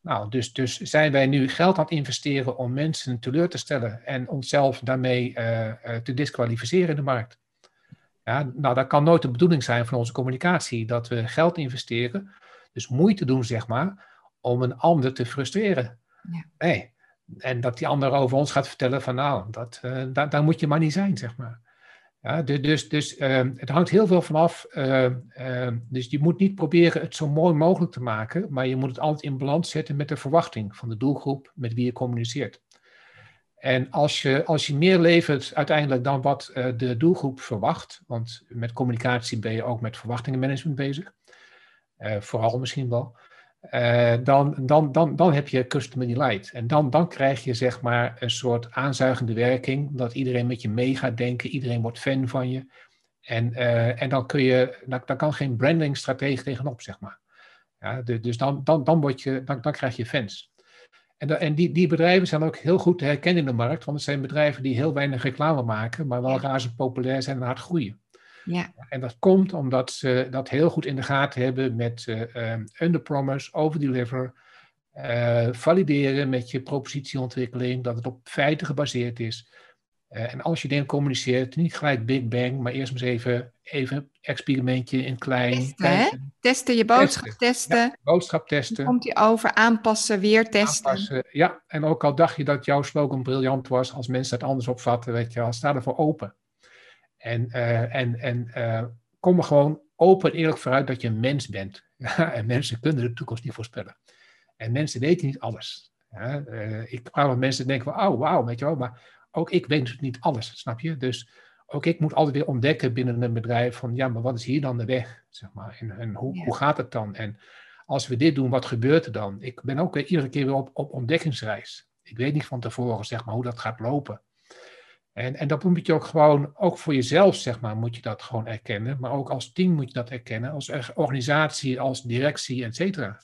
[0.00, 4.06] Nou, dus, dus zijn wij nu geld aan het investeren om mensen teleur te stellen
[4.06, 5.72] en onszelf daarmee uh,
[6.02, 7.38] te disqualificeren in de markt?
[8.24, 12.32] Ja, nou, dat kan nooit de bedoeling zijn van onze communicatie, dat we geld investeren,
[12.72, 14.06] dus moeite doen, zeg maar,
[14.40, 15.98] om een ander te frustreren.
[16.30, 16.44] Ja.
[16.58, 16.92] Nee.
[17.38, 19.80] En dat die ander over ons gaat vertellen van, nou, dat,
[20.12, 21.69] daar, daar moet je maar niet zijn, zeg maar.
[22.22, 24.66] Ja, dus dus ehm, het hangt heel veel vanaf.
[24.70, 28.88] Uh, dus je moet niet proberen het zo mooi mogelijk te maken, maar je moet
[28.88, 32.62] het altijd in balans zetten met de verwachting van de doelgroep met wie je communiceert.
[33.56, 38.44] En als je, als je meer levert uiteindelijk dan wat uh, de doelgroep verwacht, want
[38.48, 41.12] met communicatie ben je ook met verwachtingenmanagement bezig,
[41.98, 43.16] uh, vooral misschien wel,
[43.74, 46.50] uh, dan, dan, dan, dan heb je Customer Delight.
[46.52, 50.68] En dan, dan krijg je zeg maar een soort aanzuigende werking, dat iedereen met je
[50.68, 52.66] mee gaat denken, iedereen wordt fan van je.
[53.20, 57.20] En, uh, en dan kun je, dan, dan kan geen brandingstrategie tegenop, zeg maar.
[57.78, 60.52] Ja, dus dan, dan, dan, word je, dan, dan krijg je fans.
[61.16, 63.96] En, en die, die bedrijven zijn ook heel goed te herkennen in de markt, want
[63.96, 67.58] het zijn bedrijven die heel weinig reclame maken, maar wel razend populair zijn en hard
[67.58, 67.99] groeien.
[68.52, 68.72] Ja.
[68.88, 72.64] En dat komt omdat ze dat heel goed in de gaten hebben met uh, um,
[72.80, 74.32] underpromise, overdeliver,
[74.94, 79.52] uh, valideren met je propositieontwikkeling, dat het op feiten gebaseerd is.
[80.10, 84.10] Uh, en als je dingen communiceert, niet gelijk Big Bang, maar eerst eens even, even
[84.20, 85.52] experimentje in klein.
[85.52, 86.08] Testen, hè?
[86.40, 87.48] testen je boodschap testen.
[87.48, 87.78] testen.
[87.78, 88.84] Ja, boodschap testen.
[88.84, 90.90] komt die over, aanpassen, weer testen.
[90.90, 94.46] Aanpassen, ja, en ook al dacht je dat jouw slogan briljant was, als mensen het
[94.46, 96.34] anders opvatten, weet je wel, sta ervoor open.
[97.20, 98.84] En, uh, en, en uh,
[99.18, 101.84] kom er gewoon open en eerlijk vooruit dat je een mens bent.
[102.38, 103.96] en mensen kunnen de toekomst niet voorspellen.
[104.56, 105.92] En mensen weten niet alles.
[106.10, 108.76] Ja, uh, ik praat met mensen en denk van, oh wauw, weet je wel.
[108.76, 110.96] Maar ook ik weet niet alles, snap je?
[110.96, 111.30] Dus
[111.66, 114.60] ook ik moet altijd weer ontdekken binnen een bedrijf van, ja, maar wat is hier
[114.60, 115.24] dan de weg?
[115.28, 115.76] Zeg maar.
[115.80, 117.14] En, en hoe, hoe gaat het dan?
[117.14, 117.38] En
[117.86, 119.42] als we dit doen, wat gebeurt er dan?
[119.42, 121.88] Ik ben ook iedere keer weer op, op ontdekkingsreis.
[122.02, 124.20] Ik weet niet van tevoren, zeg maar, hoe dat gaat lopen.
[125.12, 128.22] En, en dat moet je ook gewoon, ook voor jezelf, zeg maar, moet je dat
[128.22, 128.96] gewoon erkennen.
[129.00, 133.20] Maar ook als team moet je dat erkennen, als organisatie, als directie, et cetera.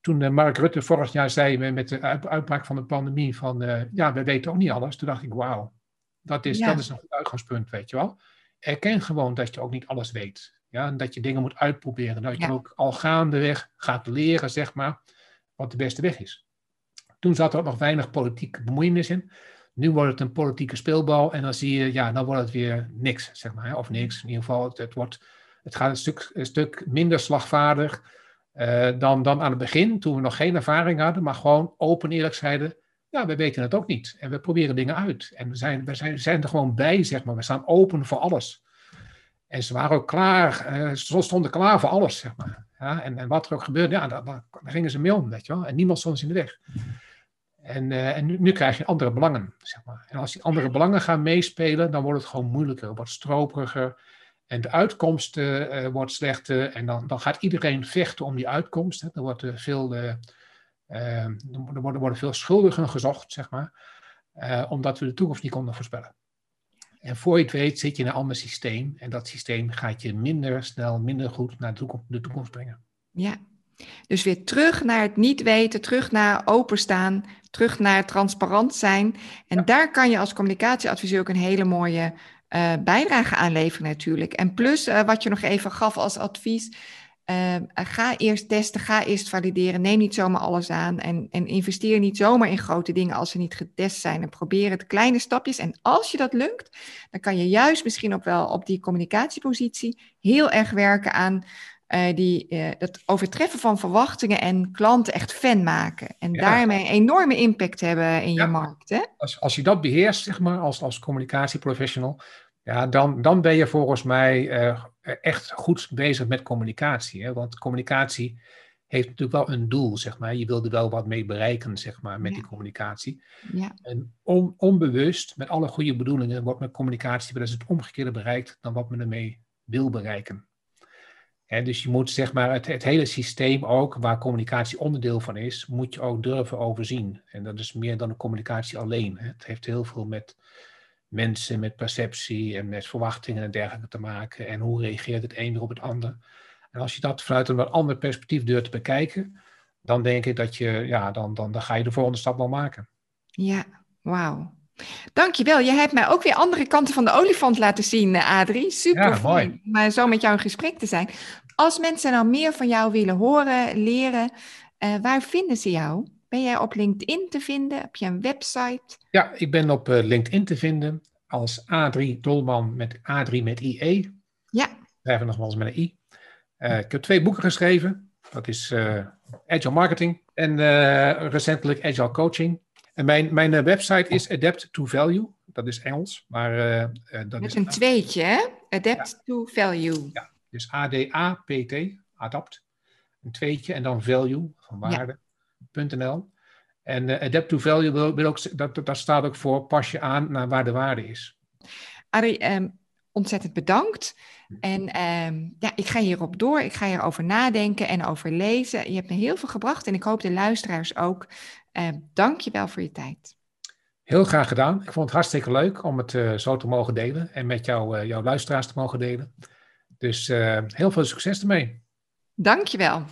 [0.00, 3.82] Toen eh, Mark Rutte vorig jaar zei met de uitbraak van de pandemie van, uh,
[3.92, 4.96] ja, we weten ook niet alles.
[4.96, 5.72] Toen dacht ik, wauw,
[6.20, 8.20] dat is, dat is een goed uitgangspunt, weet je wel.
[8.58, 10.58] Erken gewoon dat je ook niet alles weet.
[10.68, 12.22] Ja, en dat je dingen moet uitproberen.
[12.22, 15.02] Dat je ook al gaandeweg gaat leren, zeg maar,
[15.54, 16.46] wat de beste weg is.
[17.18, 19.30] Toen zat er ook nog weinig politieke bemoeienis in.
[19.74, 22.90] Nu wordt het een politieke speelbal en dan zie je, ja, dan wordt het weer
[22.92, 23.76] niks, zeg maar.
[23.76, 24.22] Of niks.
[24.22, 25.20] In ieder geval, het, wordt,
[25.62, 28.02] het gaat een stuk, stuk minder slagvaardig
[28.54, 32.12] uh, dan, dan aan het begin, toen we nog geen ervaring hadden, maar gewoon open
[32.12, 32.76] eerlijk zeiden,
[33.08, 34.16] ja, we weten het ook niet.
[34.18, 35.32] En we proberen dingen uit.
[35.34, 37.36] En we zijn, we zijn, zijn er gewoon bij, zeg maar.
[37.36, 38.64] We staan open voor alles.
[39.46, 42.66] En ze waren ook klaar, uh, ze stonden klaar voor alles, zeg maar.
[42.78, 45.46] Ja, en, en wat er ook gebeurde, ja, daar, daar, gingen ze mee om, weet
[45.46, 45.66] je wel.
[45.66, 46.58] En niemand stond in de weg.
[47.64, 50.06] En, uh, en nu, krijg je andere belangen, zeg maar.
[50.08, 54.00] En als die andere belangen gaan meespelen, dan wordt het gewoon moeilijker, wordt stroperiger.
[54.46, 56.72] En de uitkomst uh, wordt slechter.
[56.72, 59.00] En dan, dan gaat iedereen vechten om die uitkomst.
[59.00, 59.08] Hè.
[59.12, 60.18] Er, wordt, veel, er,
[61.72, 63.72] worden, worden veel schuldigen gezocht, zeg maar.
[64.68, 66.14] omdat we de toekomst niet konden voorspellen.
[67.00, 68.94] En voor je het weet zit je in een ander systeem.
[68.96, 72.84] En dat systeem gaat je minder snel, minder goed naar de toekomst, de toekomst brengen.
[73.10, 73.36] Ja,
[74.06, 79.16] dus weer terug naar het niet weten, terug naar openstaan, terug naar transparant zijn.
[79.48, 79.62] En ja.
[79.62, 82.12] daar kan je als communicatieadviseur ook een hele mooie
[82.54, 84.32] uh, bijdrage aan leveren natuurlijk.
[84.32, 86.76] En plus, uh, wat je nog even gaf als advies,
[87.30, 91.98] uh, ga eerst testen, ga eerst valideren, neem niet zomaar alles aan en, en investeer
[91.98, 94.22] niet zomaar in grote dingen als ze niet getest zijn.
[94.22, 95.58] En probeer het kleine stapjes.
[95.58, 96.78] En als je dat lukt,
[97.10, 101.44] dan kan je juist misschien ook wel op die communicatiepositie heel erg werken aan
[101.94, 106.16] uh, die, uh, dat overtreffen van verwachtingen en klanten echt fan maken.
[106.18, 106.40] En ja.
[106.40, 108.44] daarmee een enorme impact hebben in ja.
[108.44, 108.88] je markt.
[108.88, 109.02] Hè?
[109.16, 112.20] Als, als je dat beheerst, zeg maar, als, als communicatieprofessional,
[112.62, 114.80] ja, dan, dan ben je volgens mij uh,
[115.20, 117.24] echt goed bezig met communicatie.
[117.24, 117.32] Hè?
[117.32, 118.40] Want communicatie
[118.86, 120.34] heeft natuurlijk wel een doel, zeg maar.
[120.34, 122.38] Je wil er wel wat mee bereiken, zeg maar, met ja.
[122.38, 123.22] die communicatie.
[123.52, 123.74] Ja.
[123.82, 128.58] En on, onbewust, met alle goede bedoelingen, wordt met communicatie wel eens het omgekeerde bereikt
[128.60, 130.48] dan wat men ermee wil bereiken.
[131.54, 135.36] He, dus je moet zeg maar het, het, hele systeem ook, waar communicatie onderdeel van
[135.36, 137.20] is, moet je ook durven overzien.
[137.26, 139.18] En dat is meer dan de communicatie alleen.
[139.18, 140.36] Het heeft heel veel met
[141.08, 144.46] mensen, met perceptie en met verwachtingen en dergelijke te maken.
[144.46, 146.16] En hoe reageert het een weer op het ander.
[146.70, 149.40] En als je dat vanuit een wat ander perspectief durft te bekijken,
[149.82, 152.48] dan denk ik dat je, ja, dan, dan, dan ga je de volgende stap wel
[152.48, 152.88] maken.
[153.26, 153.64] Ja,
[154.00, 154.54] wauw.
[155.12, 155.58] Dankjewel.
[155.58, 158.70] Je hebt mij ook weer andere kanten van de olifant laten zien, eh, Adrie.
[158.70, 159.60] Super ja, mooi.
[159.64, 161.08] om zo met jou in gesprek te zijn.
[161.54, 164.30] Als mensen nou meer van jou willen horen, leren,
[164.78, 166.06] uh, waar vinden ze jou?
[166.28, 167.78] Ben jij op LinkedIn te vinden?
[167.78, 168.96] Heb je een website?
[169.10, 174.20] Ja, ik ben op uh, LinkedIn te vinden als Adrie Dolman met Adrie met IE.
[174.46, 174.68] Ja.
[175.02, 175.96] Schrijven nog wel eens met een I.
[176.58, 178.12] Uh, ik heb twee boeken geschreven.
[178.30, 178.74] Dat is
[179.46, 180.56] Agile Marketing en
[181.28, 182.60] recentelijk Agile Coaching.
[182.94, 185.28] En mijn, mijn website is Adapt to Value.
[185.44, 186.56] Dat is Engels, maar
[187.28, 187.54] dat Met is...
[187.54, 188.46] een tweetje, hè?
[188.68, 189.20] Adapt ja.
[189.24, 190.10] to Value.
[190.12, 191.74] Ja, dus A-D-A-P-T,
[192.16, 192.62] adapt.
[193.22, 196.30] Een tweetje en dan value, van waarde.nl.
[196.82, 200.32] En Adapt to Value, wil, wil ook, dat, dat staat ook voor pas je aan
[200.32, 201.38] naar waar de waarde is.
[202.10, 202.78] Arie, um,
[203.12, 204.18] ontzettend bedankt.
[204.60, 206.60] En um, ja, ik ga hierop door.
[206.60, 208.90] Ik ga hierover nadenken en over lezen.
[208.90, 211.26] Je hebt me heel veel gebracht en ik hoop de luisteraars ook.
[211.72, 213.36] Uh, Dank je wel voor je tijd.
[214.02, 214.82] Heel graag gedaan.
[214.82, 217.98] Ik vond het hartstikke leuk om het uh, zo te mogen delen en met jou,
[217.98, 219.34] uh, jouw luisteraars te mogen delen.
[220.04, 220.26] Dus
[220.74, 221.82] heel veel succes ermee.
[222.34, 223.04] Dank je wel.